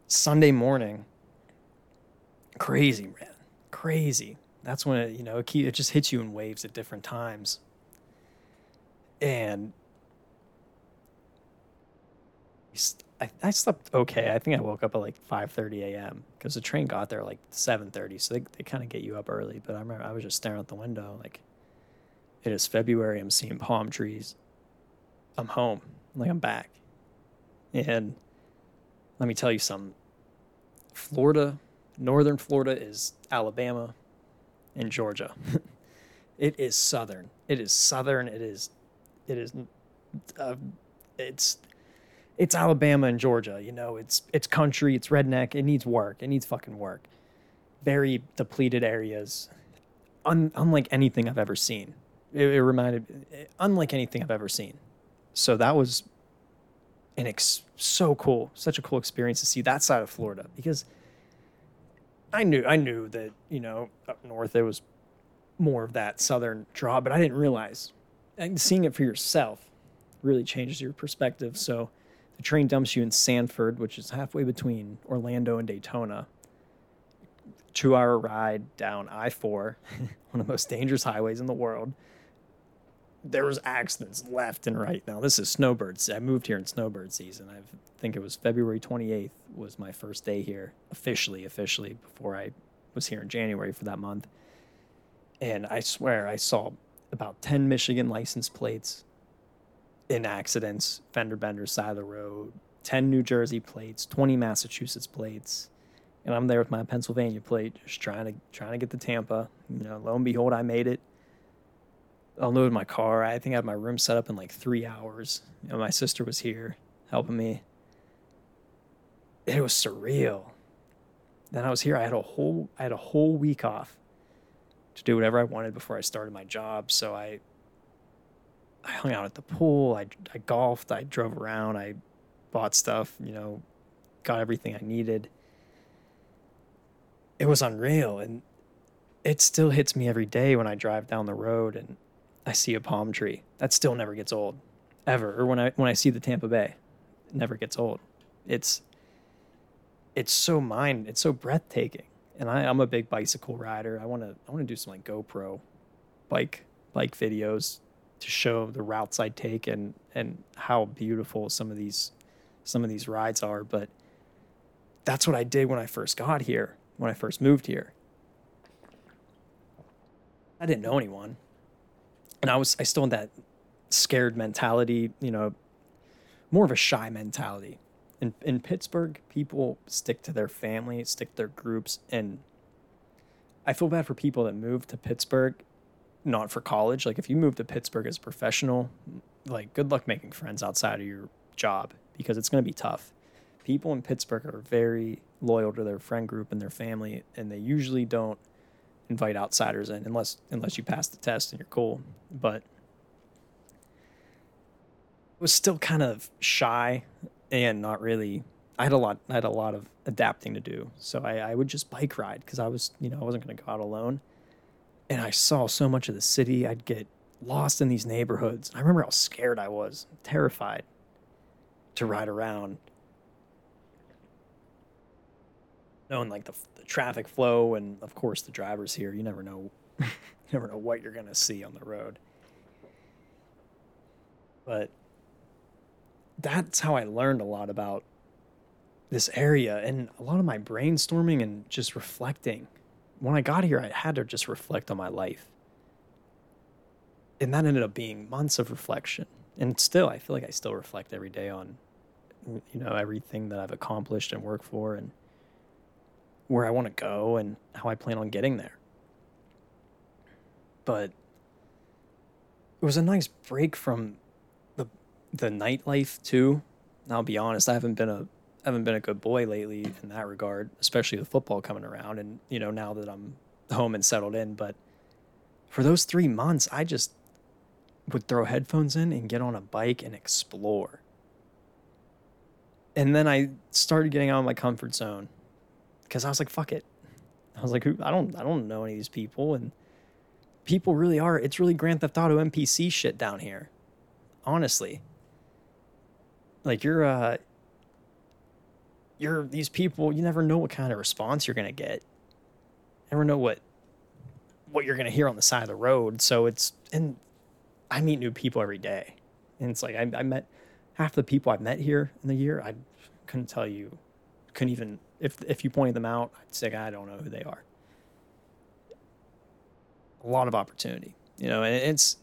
Sunday 0.07 0.51
morning, 0.51 1.05
crazy 2.57 3.03
man, 3.03 3.29
crazy. 3.71 4.37
That's 4.63 4.85
when 4.85 4.99
it, 4.99 5.17
you 5.17 5.23
know 5.23 5.39
it, 5.39 5.71
just 5.73 5.91
hits 5.91 6.11
you 6.11 6.21
in 6.21 6.33
waves 6.33 6.63
at 6.63 6.73
different 6.73 7.03
times, 7.03 7.59
and 9.21 9.73
I, 13.19 13.29
I 13.43 13.49
slept 13.49 13.93
okay. 13.93 14.31
I 14.31 14.39
think 14.39 14.57
I 14.57 14.61
woke 14.61 14.83
up 14.83 14.95
at 14.95 15.01
like 15.01 15.15
5:30 15.29 15.81
a.m. 15.81 16.23
because 16.37 16.53
the 16.53 16.61
train 16.61 16.87
got 16.87 17.09
there 17.09 17.23
like 17.23 17.39
7:30, 17.51 18.21
so 18.21 18.33
they 18.35 18.43
they 18.57 18.63
kind 18.63 18.81
of 18.81 18.89
get 18.89 19.01
you 19.01 19.17
up 19.17 19.29
early. 19.29 19.61
But 19.65 19.75
I 19.75 19.79
remember 19.79 20.03
I 20.03 20.11
was 20.11 20.23
just 20.23 20.37
staring 20.37 20.59
out 20.59 20.67
the 20.67 20.75
window 20.75 21.19
like 21.21 21.41
it 22.43 22.51
is 22.51 22.67
February. 22.67 23.19
I'm 23.19 23.29
seeing 23.29 23.57
palm 23.57 23.89
trees. 23.89 24.35
I'm 25.37 25.47
home. 25.47 25.81
Like 26.15 26.29
I'm 26.29 26.39
back. 26.39 26.69
And 27.73 28.15
let 29.19 29.27
me 29.27 29.33
tell 29.33 29.51
you 29.51 29.59
something. 29.59 29.93
Florida, 30.93 31.57
northern 31.97 32.37
Florida 32.37 32.71
is 32.71 33.13
Alabama 33.31 33.93
and 34.75 34.91
Georgia. 34.91 35.33
it 36.37 36.59
is 36.59 36.75
southern. 36.75 37.29
It 37.47 37.59
is 37.59 37.71
southern. 37.71 38.27
It 38.27 38.41
is 38.41 38.71
it 39.27 39.37
is 39.37 39.53
uh, 40.37 40.55
it's 41.17 41.57
it's 42.37 42.55
Alabama 42.55 43.07
and 43.07 43.19
Georgia. 43.19 43.61
You 43.63 43.71
know, 43.71 43.97
it's 43.97 44.23
it's 44.33 44.47
country, 44.47 44.95
it's 44.95 45.09
redneck. 45.09 45.55
It 45.55 45.63
needs 45.63 45.85
work. 45.85 46.17
It 46.21 46.27
needs 46.27 46.45
fucking 46.45 46.77
work. 46.77 47.07
Very 47.83 48.23
depleted 48.35 48.83
areas, 48.83 49.49
un, 50.25 50.51
unlike 50.55 50.87
anything 50.91 51.29
I've 51.29 51.37
ever 51.37 51.55
seen. 51.55 51.93
It, 52.33 52.47
it 52.47 52.63
reminded, 52.63 53.25
eh, 53.33 53.45
unlike 53.59 53.93
anything 53.93 54.21
I've 54.21 54.31
ever 54.31 54.49
seen. 54.49 54.77
So 55.33 55.57
that 55.57 55.75
was 55.75 56.03
an 57.17 57.27
ex- 57.27 57.63
so 57.75 58.15
cool, 58.15 58.51
such 58.53 58.77
a 58.77 58.81
cool 58.81 58.97
experience 58.97 59.39
to 59.41 59.45
see 59.45 59.61
that 59.61 59.83
side 59.83 60.01
of 60.01 60.09
Florida 60.09 60.45
because 60.55 60.85
I 62.33 62.43
knew 62.43 62.63
I 62.65 62.77
knew 62.77 63.09
that 63.09 63.31
you 63.49 63.59
know 63.59 63.89
up 64.07 64.23
north 64.23 64.53
there 64.53 64.63
was 64.65 64.81
more 65.59 65.83
of 65.83 65.93
that 65.93 66.19
southern 66.19 66.65
draw, 66.73 66.99
but 66.99 67.11
I 67.11 67.19
didn't 67.19 67.37
realize. 67.37 67.91
And 68.37 68.59
seeing 68.59 68.85
it 68.85 68.95
for 68.95 69.03
yourself 69.03 69.69
really 70.23 70.43
changes 70.43 70.81
your 70.81 70.93
perspective. 70.93 71.57
So 71.57 71.89
the 72.37 72.43
train 72.43 72.67
dumps 72.67 72.95
you 72.95 73.03
in 73.03 73.11
Sanford, 73.11 73.77
which 73.77 73.99
is 73.99 74.09
halfway 74.09 74.43
between 74.43 74.97
Orlando 75.07 75.57
and 75.57 75.67
Daytona. 75.67 76.27
Two 77.73 77.95
hour 77.95 78.17
ride 78.17 78.75
down 78.77 79.07
I 79.09 79.29
4, 79.29 79.77
one 80.31 80.41
of 80.41 80.47
the 80.47 80.51
most 80.51 80.69
dangerous 80.69 81.03
highways 81.03 81.39
in 81.39 81.45
the 81.45 81.53
world. 81.53 81.93
There 83.23 83.45
was 83.45 83.59
accidents 83.63 84.23
left 84.27 84.65
and 84.65 84.79
right. 84.79 85.03
Now 85.07 85.19
this 85.19 85.37
is 85.37 85.49
snowbird. 85.49 85.99
I 86.11 86.19
moved 86.19 86.47
here 86.47 86.57
in 86.57 86.65
snowbird 86.65 87.13
season. 87.13 87.49
I 87.49 87.59
think 87.99 88.15
it 88.15 88.21
was 88.21 88.35
February 88.35 88.79
28th 88.79 89.29
was 89.55 89.77
my 89.77 89.91
first 89.91 90.25
day 90.25 90.41
here 90.41 90.73
officially, 90.91 91.45
officially 91.45 91.93
before 91.93 92.35
I 92.35 92.51
was 92.95 93.07
here 93.07 93.21
in 93.21 93.29
January 93.29 93.71
for 93.71 93.85
that 93.85 93.99
month. 93.99 94.27
And 95.39 95.65
I 95.67 95.79
swear 95.79 96.27
I 96.27 96.35
saw 96.35 96.71
about 97.11 97.41
10 97.41 97.67
Michigan 97.67 98.09
license 98.09 98.49
plates 98.49 99.03
in 100.09 100.25
accidents, 100.25 101.01
fender 101.13 101.35
benders, 101.35 101.71
side 101.71 101.91
of 101.91 101.95
the 101.95 102.03
road, 102.03 102.53
10 102.83 103.09
New 103.09 103.23
Jersey 103.23 103.59
plates, 103.59 104.05
20 104.05 104.35
Massachusetts 104.37 105.07
plates. 105.07 105.69
And 106.25 106.35
I'm 106.35 106.47
there 106.47 106.59
with 106.59 106.69
my 106.69 106.83
Pennsylvania 106.83 107.41
plate, 107.41 107.75
just 107.85 107.99
trying 107.99 108.25
to 108.25 108.33
trying 108.51 108.71
to 108.73 108.77
get 108.77 108.91
to 108.91 108.97
Tampa. 108.97 109.49
You 109.69 109.83
know, 109.83 110.01
lo 110.03 110.15
and 110.15 110.25
behold, 110.25 110.53
I 110.53 110.61
made 110.61 110.87
it. 110.87 110.99
Unloaded 112.41 112.73
my 112.73 112.83
car. 112.83 113.23
I 113.23 113.37
think 113.37 113.53
I 113.53 113.57
had 113.57 113.65
my 113.65 113.73
room 113.73 113.99
set 113.99 114.17
up 114.17 114.29
in 114.29 114.35
like 114.35 114.51
three 114.51 114.85
hours. 114.85 115.43
My 115.69 115.91
sister 115.91 116.23
was 116.23 116.39
here 116.39 116.75
helping 117.11 117.37
me. 117.37 117.61
It 119.45 119.61
was 119.61 119.73
surreal. 119.73 120.45
Then 121.51 121.65
I 121.65 121.69
was 121.69 121.81
here. 121.81 121.95
I 121.95 122.03
had 122.03 122.13
a 122.13 122.21
whole 122.21 122.67
I 122.79 122.83
had 122.83 122.91
a 122.91 122.97
whole 122.97 123.37
week 123.37 123.63
off 123.63 123.95
to 124.95 125.03
do 125.03 125.15
whatever 125.15 125.39
I 125.39 125.43
wanted 125.43 125.73
before 125.75 125.97
I 125.97 126.01
started 126.01 126.33
my 126.33 126.43
job. 126.43 126.91
So 126.91 127.13
I 127.13 127.39
I 128.83 128.91
hung 128.91 129.13
out 129.13 129.25
at 129.25 129.35
the 129.35 129.43
pool. 129.43 129.95
I, 129.95 130.07
I 130.33 130.39
golfed. 130.39 130.91
I 130.91 131.03
drove 131.03 131.37
around. 131.37 131.77
I 131.77 131.93
bought 132.51 132.73
stuff, 132.73 133.15
you 133.23 133.31
know, 133.31 133.61
got 134.23 134.39
everything 134.39 134.75
I 134.75 134.79
needed. 134.81 135.29
It 137.37 137.47
was 137.47 137.61
unreal. 137.61 138.17
And 138.17 138.41
it 139.23 139.41
still 139.41 139.69
hits 139.69 139.95
me 139.95 140.07
every 140.07 140.25
day 140.25 140.55
when 140.55 140.65
I 140.65 140.73
drive 140.73 141.07
down 141.07 141.27
the 141.27 141.35
road 141.35 141.75
and 141.75 141.97
I 142.45 142.53
see 142.53 142.73
a 142.73 142.81
palm 142.81 143.11
tree. 143.11 143.43
That 143.59 143.73
still 143.73 143.95
never 143.95 144.15
gets 144.15 144.33
old, 144.33 144.57
ever. 145.05 145.39
Or 145.39 145.45
when 145.45 145.59
I 145.59 145.71
when 145.75 145.87
I 145.87 145.93
see 145.93 146.09
the 146.09 146.19
Tampa 146.19 146.47
Bay, 146.47 146.75
it 147.29 147.35
never 147.35 147.55
gets 147.55 147.77
old. 147.77 147.99
It's 148.47 148.81
it's 150.15 150.31
so 150.31 150.59
mind. 150.59 151.07
It's 151.07 151.21
so 151.21 151.31
breathtaking. 151.33 152.05
And 152.39 152.49
I, 152.49 152.63
I'm 152.65 152.79
a 152.79 152.87
big 152.87 153.09
bicycle 153.09 153.55
rider. 153.57 153.99
I 154.01 154.05
want 154.05 154.23
to 154.23 154.35
I 154.47 154.51
want 154.51 154.67
to 154.67 154.71
do 154.71 154.75
some 154.75 154.91
like 154.91 155.03
GoPro 155.03 155.59
bike 156.29 156.65
bike 156.93 157.17
videos 157.17 157.79
to 158.19 158.29
show 158.29 158.67
the 158.67 158.81
routes 158.81 159.19
I 159.19 159.29
take 159.29 159.67
and 159.67 159.93
and 160.15 160.43
how 160.55 160.85
beautiful 160.85 161.49
some 161.49 161.69
of 161.69 161.77
these 161.77 162.11
some 162.63 162.83
of 162.83 162.89
these 162.89 163.07
rides 163.07 163.43
are. 163.43 163.63
But 163.63 163.89
that's 165.05 165.27
what 165.27 165.35
I 165.35 165.43
did 165.43 165.67
when 165.67 165.79
I 165.79 165.85
first 165.85 166.17
got 166.17 166.43
here, 166.43 166.75
when 166.97 167.11
I 167.11 167.13
first 167.13 167.41
moved 167.41 167.67
here. 167.67 167.93
I 170.59 170.65
didn't 170.65 170.81
know 170.81 170.97
anyone. 170.97 171.37
And 172.41 172.49
I 172.49 172.57
was 172.57 172.75
I 172.79 172.83
still 172.83 173.03
in 173.03 173.09
that 173.09 173.29
scared 173.89 174.35
mentality, 174.35 175.11
you 175.19 175.31
know, 175.31 175.53
more 176.49 176.65
of 176.65 176.71
a 176.71 176.75
shy 176.75 177.09
mentality. 177.09 177.79
In 178.19 178.33
in 178.41 178.59
Pittsburgh, 178.59 179.19
people 179.29 179.77
stick 179.87 180.21
to 180.23 180.31
their 180.31 180.47
family, 180.47 181.03
stick 181.03 181.31
to 181.31 181.37
their 181.37 181.47
groups, 181.47 181.99
and 182.09 182.39
I 183.65 183.73
feel 183.73 183.89
bad 183.89 184.05
for 184.05 184.13
people 184.13 184.43
that 184.45 184.55
move 184.55 184.87
to 184.87 184.97
Pittsburgh 184.97 185.55
not 186.23 186.51
for 186.51 186.61
college. 186.61 187.05
Like 187.05 187.19
if 187.19 187.29
you 187.29 187.35
move 187.35 187.55
to 187.55 187.63
Pittsburgh 187.63 188.07
as 188.07 188.17
a 188.17 188.21
professional, 188.21 188.89
like 189.45 189.73
good 189.73 189.91
luck 189.91 190.07
making 190.07 190.31
friends 190.31 190.61
outside 190.63 191.01
of 191.01 191.07
your 191.07 191.29
job 191.55 191.93
because 192.17 192.37
it's 192.37 192.49
going 192.49 192.63
to 192.63 192.67
be 192.67 192.73
tough. 192.73 193.13
People 193.63 193.93
in 193.93 194.01
Pittsburgh 194.01 194.45
are 194.45 194.59
very 194.69 195.19
loyal 195.41 195.71
to 195.73 195.83
their 195.83 195.99
friend 195.99 196.27
group 196.27 196.51
and 196.51 196.61
their 196.61 196.69
family, 196.69 197.23
and 197.35 197.51
they 197.51 197.57
usually 197.57 198.05
don't 198.05 198.39
invite 199.11 199.35
outsiders 199.35 199.89
in 199.89 200.05
unless 200.05 200.37
unless 200.49 200.77
you 200.77 200.83
pass 200.83 201.07
the 201.07 201.17
test 201.17 201.51
and 201.51 201.59
you're 201.59 201.67
cool. 201.69 202.01
But 202.31 202.63
I 205.37 205.39
was 205.39 205.51
still 205.53 205.77
kind 205.77 206.01
of 206.01 206.29
shy 206.39 207.03
and 207.51 207.81
not 207.81 208.01
really. 208.01 208.43
I 208.79 208.83
had 208.83 208.93
a 208.93 208.97
lot. 208.97 209.19
I 209.29 209.33
had 209.35 209.43
a 209.43 209.49
lot 209.49 209.75
of 209.75 209.85
adapting 210.05 210.55
to 210.55 210.59
do. 210.59 210.89
So 210.97 211.21
I, 211.23 211.37
I 211.37 211.55
would 211.55 211.67
just 211.67 211.89
bike 211.91 212.17
ride 212.17 212.41
because 212.43 212.57
I 212.57 212.67
was, 212.67 212.91
you 212.99 213.09
know, 213.09 213.19
I 213.21 213.23
wasn't 213.23 213.45
going 213.45 213.55
to 213.55 213.63
go 213.63 213.71
out 213.71 213.79
alone. 213.79 214.21
And 215.09 215.21
I 215.21 215.29
saw 215.29 215.67
so 215.67 215.89
much 215.89 216.09
of 216.09 216.15
the 216.15 216.21
city. 216.21 216.65
I'd 216.65 216.85
get 216.85 217.05
lost 217.41 217.81
in 217.81 217.89
these 217.89 218.05
neighborhoods. 218.05 218.71
I 218.73 218.79
remember 218.79 219.03
how 219.03 219.09
scared 219.09 219.59
I 219.59 219.67
was, 219.67 220.07
terrified 220.23 220.83
to 221.95 222.05
ride 222.05 222.29
around 222.29 222.77
knowing 226.11 226.29
like 226.29 226.43
the, 226.43 226.53
the 226.75 226.83
traffic 226.83 227.27
flow 227.27 227.75
and 227.75 227.97
of 228.03 228.13
course 228.13 228.41
the 228.41 228.51
drivers 228.51 228.93
here 228.93 229.13
you 229.13 229.23
never 229.23 229.41
know 229.41 229.71
you 229.99 230.07
never 230.51 230.67
know 230.67 230.77
what 230.77 231.01
you're 231.01 231.13
to 231.13 231.33
see 231.33 231.63
on 231.63 231.73
the 231.73 231.85
road. 231.85 232.19
But 234.65 234.89
that's 236.37 236.79
how 236.79 236.95
i 236.95 237.03
learned 237.03 237.39
a 237.39 237.45
lot 237.45 237.69
about 237.69 238.03
this 239.09 239.29
area 239.33 239.77
and 239.79 240.09
a 240.19 240.23
lot 240.23 240.39
of 240.39 240.45
my 240.45 240.57
brainstorming 240.57 241.41
and 241.41 241.69
just 241.69 241.95
reflecting. 241.95 242.67
When 243.19 243.35
i 243.35 243.41
got 243.41 243.63
here 243.63 243.79
i 243.79 243.87
had 243.87 244.15
to 244.15 244.25
just 244.25 244.47
reflect 244.47 244.91
on 244.91 244.97
my 244.97 245.07
life. 245.07 245.47
And 247.39 247.53
that 247.53 247.65
ended 247.65 247.81
up 247.81 247.93
being 247.93 248.29
months 248.29 248.59
of 248.59 248.69
reflection. 248.69 249.25
And 249.57 249.79
still 249.79 250.09
i 250.09 250.17
feel 250.17 250.35
like 250.35 250.43
i 250.43 250.49
still 250.49 250.75
reflect 250.75 251.13
every 251.13 251.29
day 251.29 251.49
on 251.49 251.77
you 252.45 252.79
know 252.79 252.95
everything 252.95 253.49
that 253.49 253.59
i've 253.59 253.71
accomplished 253.71 254.33
and 254.33 254.41
worked 254.41 254.65
for 254.65 254.95
and 254.95 255.11
where 256.51 256.65
I 256.65 256.69
want 256.69 256.85
to 256.85 257.01
go 257.01 257.37
and 257.37 257.55
how 257.73 257.87
I 257.87 257.95
plan 257.95 258.17
on 258.17 258.27
getting 258.27 258.57
there. 258.57 258.77
But 260.83 261.11
it 262.81 262.85
was 262.85 262.97
a 262.97 263.01
nice 263.01 263.27
break 263.27 263.73
from 263.73 264.17
the 264.75 264.87
the 265.33 265.47
nightlife 265.47 266.21
too. 266.23 266.61
I'll 267.09 267.23
be 267.23 267.37
honest, 267.37 267.69
I 267.69 267.73
haven't 267.73 267.93
been 267.93 268.09
a 268.09 268.27
haven't 268.65 268.83
been 268.83 268.95
a 268.95 268.99
good 268.99 269.21
boy 269.21 269.47
lately 269.47 269.85
in 270.03 270.09
that 270.09 270.27
regard, 270.27 270.69
especially 270.81 271.19
with 271.19 271.29
football 271.29 271.61
coming 271.61 271.85
around 271.85 272.19
and 272.19 272.39
you 272.49 272.59
know 272.59 272.69
now 272.69 272.93
that 272.95 273.07
I'm 273.07 273.37
home 273.71 273.95
and 273.95 274.03
settled 274.03 274.35
in, 274.35 274.55
but 274.55 274.75
for 275.69 275.83
those 275.83 276.03
3 276.03 276.27
months 276.27 276.67
I 276.69 276.83
just 276.83 277.13
would 278.11 278.27
throw 278.27 278.43
headphones 278.43 278.97
in 278.97 279.13
and 279.13 279.29
get 279.29 279.41
on 279.41 279.55
a 279.55 279.61
bike 279.61 280.03
and 280.03 280.13
explore. 280.13 280.99
And 282.93 283.15
then 283.15 283.25
I 283.25 283.51
started 283.69 284.11
getting 284.11 284.29
out 284.29 284.39
of 284.39 284.45
my 284.45 284.53
comfort 284.53 284.93
zone 284.93 285.29
because 286.11 286.25
I 286.25 286.29
was 286.29 286.39
like, 286.39 286.49
fuck 286.49 286.73
it. 286.73 286.83
I 287.55 287.61
was 287.61 287.71
like, 287.71 287.85
who? 287.85 287.95
I 288.01 288.11
don't, 288.11 288.35
I 288.35 288.43
don't 288.43 288.67
know 288.67 288.83
any 288.83 288.95
of 288.95 288.99
these 288.99 289.07
people, 289.07 289.53
and 289.53 289.71
people 290.65 290.93
really 290.93 291.19
are. 291.19 291.39
It's 291.39 291.57
really 291.57 291.73
Grand 291.73 292.01
Theft 292.01 292.17
Auto 292.17 292.37
NPC 292.37 292.91
shit 292.91 293.17
down 293.17 293.39
here, 293.39 293.69
honestly. 294.45 294.99
Like 296.65 296.83
you're, 296.83 297.05
uh, 297.05 297.37
you're 299.19 299.45
these 299.45 299.69
people. 299.69 300.11
You 300.11 300.21
never 300.21 300.43
know 300.43 300.57
what 300.57 300.69
kind 300.69 300.91
of 300.91 300.99
response 300.99 301.47
you're 301.47 301.55
gonna 301.55 301.71
get. 301.71 302.03
Never 303.09 303.23
know 303.23 303.37
what, 303.37 303.59
what 304.69 304.83
you're 304.83 304.97
gonna 304.97 305.11
hear 305.11 305.29
on 305.29 305.37
the 305.37 305.41
side 305.41 305.61
of 305.61 305.69
the 305.69 305.75
road. 305.75 306.21
So 306.21 306.45
it's 306.45 306.73
and 306.91 307.15
I 307.89 308.01
meet 308.01 308.19
new 308.19 308.31
people 308.31 308.61
every 308.61 308.79
day, 308.79 309.15
and 309.61 309.69
it's 309.69 309.81
like 309.81 309.95
I, 309.95 310.11
I 310.13 310.23
met 310.23 310.45
half 310.95 311.13
the 311.13 311.23
people 311.23 311.53
I've 311.53 311.61
met 311.61 311.79
here 311.79 312.11
in 312.21 312.27
the 312.27 312.35
year. 312.35 312.61
I 312.61 312.73
couldn't 313.27 313.47
tell 313.47 313.65
you, 313.65 313.97
couldn't 314.53 314.73
even 314.73 314.99
if 315.21 315.37
if 315.47 315.63
you 315.63 315.69
pointed 315.69 315.95
them 315.95 316.05
out, 316.05 316.31
I'd 316.37 316.53
say 316.53 316.73
I 316.73 316.89
don't 316.89 317.07
know 317.07 317.17
who 317.17 317.29
they 317.29 317.43
are. 317.43 317.63
A 320.23 320.27
lot 320.27 320.47
of 320.47 320.55
opportunity, 320.55 321.15
you 321.37 321.47
know, 321.47 321.63
and 321.63 321.75
it's 321.75 322.17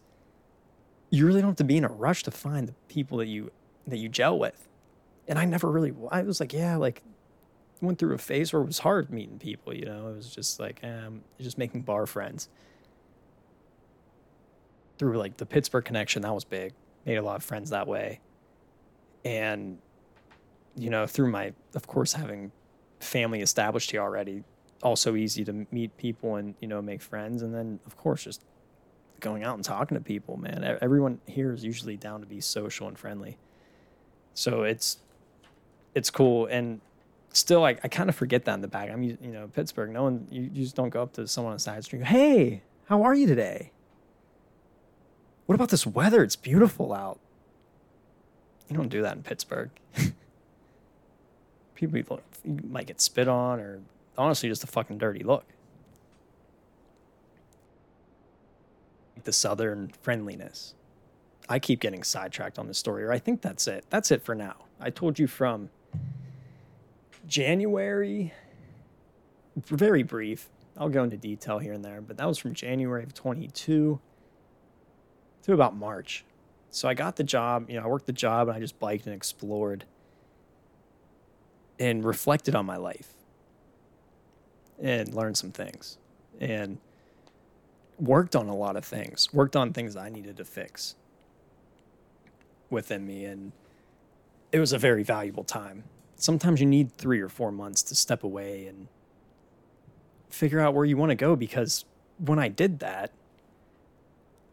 you 1.11 1.27
really 1.27 1.41
don't 1.41 1.51
have 1.51 1.57
to 1.57 1.65
be 1.65 1.77
in 1.77 1.85
a 1.85 1.89
rush 1.89 2.23
to 2.25 2.31
find 2.31 2.69
the 2.69 2.75
people 2.89 3.19
that 3.19 3.27
you 3.27 3.51
that 3.87 3.99
you 3.99 4.09
gel 4.09 4.39
with. 4.39 4.69
And 5.29 5.39
I 5.39 5.45
never 5.45 5.71
really 5.71 5.95
I 6.11 6.23
was 6.23 6.41
like, 6.41 6.53
yeah, 6.53 6.77
like 6.77 7.03
went 7.81 7.99
through 7.99 8.15
a 8.15 8.19
phase 8.19 8.53
where 8.53 8.61
it 8.63 8.67
was 8.67 8.81
hard 8.81 9.11
meeting 9.11 9.39
people, 9.39 9.73
you 9.75 9.87
know. 9.87 10.09
It 10.09 10.17
was 10.17 10.35
just 10.35 10.59
like 10.59 10.81
um 10.83 11.23
just 11.41 11.57
making 11.57 11.83
bar 11.83 12.07
friends. 12.07 12.49
Through 14.99 15.19
like 15.19 15.37
the 15.37 15.47
Pittsburgh 15.47 15.85
connection, 15.85 16.23
that 16.23 16.35
was 16.35 16.45
big. 16.45 16.73
Made 17.07 17.17
a 17.17 17.23
lot 17.23 17.37
of 17.37 17.45
friends 17.45 17.71
that 17.71 17.87
way. 17.87 18.21
And 19.25 19.79
you 20.77 20.91
know, 20.91 21.07
through 21.07 21.31
my 21.31 21.53
of 21.75 21.87
course 21.87 22.13
having 22.13 22.51
family 23.01 23.41
established 23.41 23.91
here 23.91 24.01
already, 24.01 24.45
also 24.83 25.17
easy 25.17 25.45
to 25.45 25.67
meet 25.71 25.97
people 25.97 26.37
and 26.37 26.55
you 26.61 26.69
know 26.69 26.81
make 26.83 27.03
friends, 27.03 27.43
and 27.43 27.55
then 27.55 27.81
of 27.87 27.97
course 27.97 28.25
just 28.25 28.45
going 29.21 29.43
out 29.43 29.57
and 29.57 29.65
talking 29.65 29.97
to 29.97 30.03
people. 30.03 30.37
Man, 30.37 30.79
everyone 30.81 31.21
here 31.27 31.53
is 31.53 31.65
usually 31.65 31.97
down 31.97 32.21
to 32.21 32.27
be 32.27 32.41
social 32.41 32.89
and 32.89 32.99
friendly, 32.99 33.39
so 34.35 34.63
it's 34.63 34.99
it's 35.95 36.11
cool 36.11 36.47
and 36.47 36.81
still 37.33 37.65
I, 37.65 37.71
I 37.83 37.89
kind 37.89 38.09
of 38.09 38.15
forget 38.15 38.45
that 38.45 38.55
in 38.55 38.61
the 38.61 38.69
back. 38.69 38.91
I'm 38.91 39.03
you 39.03 39.17
know 39.23 39.49
Pittsburgh. 39.49 39.91
No 39.91 40.05
one 40.05 40.27
you, 40.31 40.43
you 40.43 40.65
just 40.65 40.77
don't 40.77 40.91
go 40.91 41.03
up 41.03 41.13
to 41.15 41.27
someone 41.27 41.53
on 41.53 41.57
the 41.57 41.61
side 41.61 41.85
street. 41.85 42.05
Hey, 42.05 42.63
how 42.87 43.03
are 43.03 43.15
you 43.15 43.27
today? 43.27 43.73
What 45.47 45.55
about 45.55 45.71
this 45.71 45.87
weather? 45.87 46.23
It's 46.23 46.37
beautiful 46.37 46.93
out. 46.93 47.19
You 48.69 48.77
don't 48.77 48.89
do 48.89 49.03
that 49.03 49.17
in 49.17 49.23
Pittsburgh. 49.23 49.71
people 51.79 52.21
you 52.45 52.59
might 52.69 52.87
get 52.87 53.01
spit 53.01 53.29
on 53.29 53.61
or 53.61 53.81
honestly 54.17 54.49
just 54.49 54.65
a 54.65 54.67
fucking 54.67 54.99
dirty 54.99 55.23
look. 55.23 55.45
The 59.25 59.33
southern 59.33 59.93
friendliness. 60.03 60.75
I 61.49 61.59
keep 61.59 61.81
getting 61.81 62.03
sidetracked 62.03 62.59
on 62.59 62.67
this 62.67 62.79
story, 62.79 63.05
or 63.05 63.13
I 63.13 63.19
think 63.19 63.41
that's 63.41 63.67
it. 63.67 63.85
That's 63.89 64.11
it 64.11 64.23
for 64.23 64.35
now. 64.35 64.57
I 64.81 64.91
told 64.91 65.19
you 65.19 65.27
from 65.27 65.71
January, 67.27 68.33
very 69.57 70.03
brief. 70.03 70.49
I'll 70.77 70.89
go 70.89 71.05
into 71.05 71.17
detail 71.17 71.59
here 71.59 71.73
and 71.73 71.85
there, 71.85 72.01
but 72.01 72.17
that 72.19 72.27
was 72.27 72.39
from 72.39 72.55
January 72.55 73.03
of 73.03 73.15
22 73.15 73.99
to 75.43 75.53
about 75.53 75.75
March. 75.75 76.25
So 76.71 76.89
I 76.89 76.95
got 76.95 77.17
the 77.17 77.25
job, 77.25 77.69
you 77.71 77.77
know, 77.77 77.85
I 77.85 77.87
worked 77.87 78.07
the 78.07 78.13
job 78.13 78.49
and 78.49 78.57
I 78.57 78.61
just 78.61 78.79
biked 78.79 79.07
and 79.07 79.15
explored 79.15 79.85
and 81.79 82.05
reflected 82.05 82.55
on 82.55 82.67
my 82.67 82.77
life 82.77 83.15
and 84.81 85.13
learned 85.15 85.37
some 85.37 85.51
things 85.51 85.99
and 86.41 86.79
worked 87.99 88.37
on 88.37 88.49
a 88.49 88.55
lot 88.55 88.77
of 88.77 88.85
things, 88.85 89.33
worked 89.33 89.57
on 89.57 89.73
things 89.73 89.97
I 89.97 90.09
needed 90.09 90.37
to 90.37 90.45
fix 90.45 90.95
within 92.71 93.07
me. 93.07 93.25
And 93.25 93.53
it 94.53 94.61
was 94.61 94.73
a 94.73 94.79
very 94.79 95.03
valuable 95.03 95.45
time. 95.45 95.85
Sometimes 96.17 96.61
you 96.61 96.67
need 96.67 96.93
three 96.93 97.21
or 97.21 97.29
four 97.29 97.53
months 97.53 97.83
to 97.85 97.95
step 97.95 98.23
away 98.23 98.67
and 98.67 98.89
figure 100.29 100.61
out 100.61 100.75
where 100.75 100.85
you 100.85 100.97
want 100.97 101.11
to 101.11 101.17
go 101.17 101.37
because 101.37 101.85
when 102.19 102.39
I 102.39 102.49
did 102.49 102.81
that, 102.81 103.13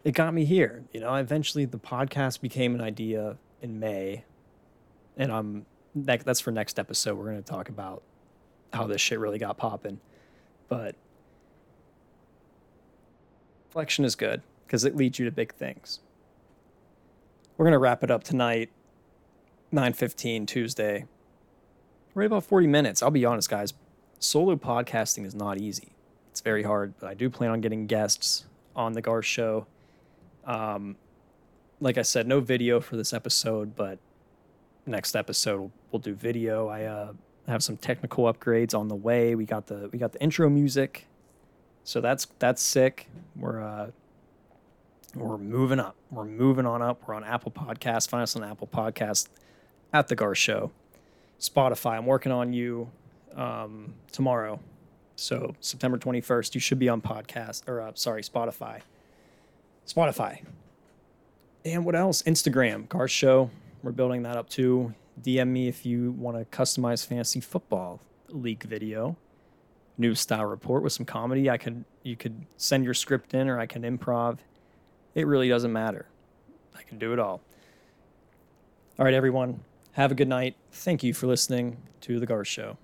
it 0.04 0.12
got 0.12 0.34
me 0.34 0.46
here. 0.46 0.84
You 0.92 1.00
know, 1.02 1.14
eventually 1.16 1.66
the 1.66 1.80
podcast 1.80 2.40
became 2.40 2.76
an 2.76 2.82
idea 2.82 3.38
in 3.62 3.80
May, 3.80 4.24
and 5.18 5.32
I'm 5.32 5.66
that's 5.96 6.40
for 6.40 6.52
next 6.52 6.78
episode. 6.78 7.18
We're 7.18 7.32
going 7.32 7.44
to 7.44 7.50
talk 7.50 7.70
about 7.70 8.04
how 8.74 8.86
this 8.88 9.02
shit 9.02 9.20
really 9.20 9.40
got 9.40 9.58
popping. 9.58 10.00
But 10.68 10.96
reflection 13.68 14.04
is 14.06 14.16
good 14.16 14.42
because 14.66 14.84
it 14.84 14.96
leads 14.96 15.20
you 15.20 15.26
to 15.26 15.32
big 15.32 15.54
things. 15.54 16.00
We're 17.58 17.66
going 17.66 17.74
to 17.74 17.80
wrap 17.80 18.04
it 18.04 18.12
up 18.12 18.24
tonight, 18.24 18.70
9:15 19.74 20.46
Tuesday. 20.46 21.06
Right 22.14 22.26
about 22.26 22.44
40 22.44 22.68
minutes. 22.68 23.02
I'll 23.02 23.12
be 23.12 23.26
honest, 23.26 23.50
guys. 23.50 23.74
Solo 24.20 24.56
podcasting 24.56 25.26
is 25.26 25.36
not 25.36 25.60
easy. 25.60 25.94
It's 26.32 26.42
very 26.42 26.64
hard, 26.64 26.94
but 27.00 27.10
I 27.10 27.14
do 27.14 27.30
plan 27.30 27.52
on 27.52 27.62
getting 27.62 27.88
guests 27.88 28.46
on 28.76 28.94
the 28.94 29.02
Gar 29.02 29.22
show. 29.22 29.68
Um, 30.46 30.96
like 31.80 31.98
I 31.98 32.02
said, 32.02 32.28
no 32.28 32.40
video 32.40 32.80
for 32.80 32.96
this 32.96 33.14
episode, 33.14 33.76
but 33.76 34.00
next 34.86 35.16
episode 35.16 35.60
we'll, 35.60 35.72
we'll 35.96 36.00
do 36.02 36.14
video. 36.14 36.68
I 36.68 36.84
uh, 36.84 37.14
have 37.48 37.64
some 37.64 37.78
technical 37.78 38.26
upgrades 38.26 38.78
on 38.78 38.90
the 38.90 38.96
way. 38.96 39.34
We 39.34 39.46
got 39.46 39.68
the 39.68 39.90
we 39.94 39.98
got 39.98 40.12
the 40.12 40.22
intro 40.22 40.50
music, 40.50 41.08
so 41.86 42.02
that's 42.02 42.28
that's 42.38 42.62
sick. 42.62 43.08
We're 43.34 43.64
uh, 43.64 43.92
we're 45.16 45.38
moving 45.38 45.80
up. 45.80 45.96
We're 46.12 46.26
moving 46.26 46.66
on 46.66 46.82
up. 46.82 47.08
We're 47.08 47.14
on 47.14 47.24
Apple 47.24 47.52
Podcast. 47.52 48.10
Find 48.10 48.24
us 48.24 48.36
on 48.36 48.44
Apple 48.44 48.68
Podcast 48.68 49.30
at 49.94 50.10
the 50.10 50.18
Gar 50.18 50.36
Show. 50.36 50.72
Spotify. 51.40 51.98
I'm 51.98 52.06
working 52.06 52.34
on 52.34 52.52
you 52.52 52.92
um, 53.34 53.94
tomorrow. 54.12 54.60
So 55.16 55.56
September 55.62 55.98
21st, 55.98 56.56
you 56.56 56.60
should 56.60 56.80
be 56.80 56.90
on 56.90 57.02
podcast 57.02 57.70
or 57.70 57.80
uh, 57.80 57.92
sorry 57.96 58.22
Spotify. 58.22 58.82
Spotify. 59.88 60.44
And 61.64 61.86
what 61.86 61.96
else? 61.96 62.22
Instagram, 62.24 62.90
Gar 62.90 63.08
Show. 63.08 63.50
We're 63.82 63.94
building 63.94 64.24
that 64.24 64.36
up 64.36 64.50
too. 64.50 64.94
DM 65.22 65.48
me 65.48 65.68
if 65.68 65.86
you 65.86 66.12
want 66.12 66.38
to 66.38 66.58
customize 66.58 67.06
fantasy 67.06 67.40
football 67.40 68.02
league 68.30 68.64
video, 68.64 69.16
new 69.98 70.16
style 70.16 70.46
report 70.46 70.84
with 70.84 70.94
some 70.94 71.06
comedy. 71.06 71.50
I 71.50 71.58
could 71.58 71.86
you 72.04 72.16
could 72.16 72.46
send 72.58 72.84
your 72.84 72.94
script 72.94 73.34
in, 73.34 73.50
or 73.50 73.60
I 73.60 73.66
can 73.66 73.84
improv. 73.84 74.40
It 75.14 75.28
really 75.28 75.50
doesn't 75.50 75.72
matter. 75.72 76.08
I 76.78 76.84
can 76.84 77.00
do 77.00 77.14
it 77.14 77.20
all. 77.20 77.42
All 79.00 79.06
right, 79.06 79.14
everyone. 79.14 79.62
Have 79.94 80.12
a 80.12 80.16
good 80.16 80.28
night. 80.28 80.58
Thank 80.72 81.04
you 81.04 81.14
for 81.14 81.28
listening 81.28 81.78
to 82.02 82.20
the 82.20 82.26
Gar 82.26 82.44
Show. 82.44 82.78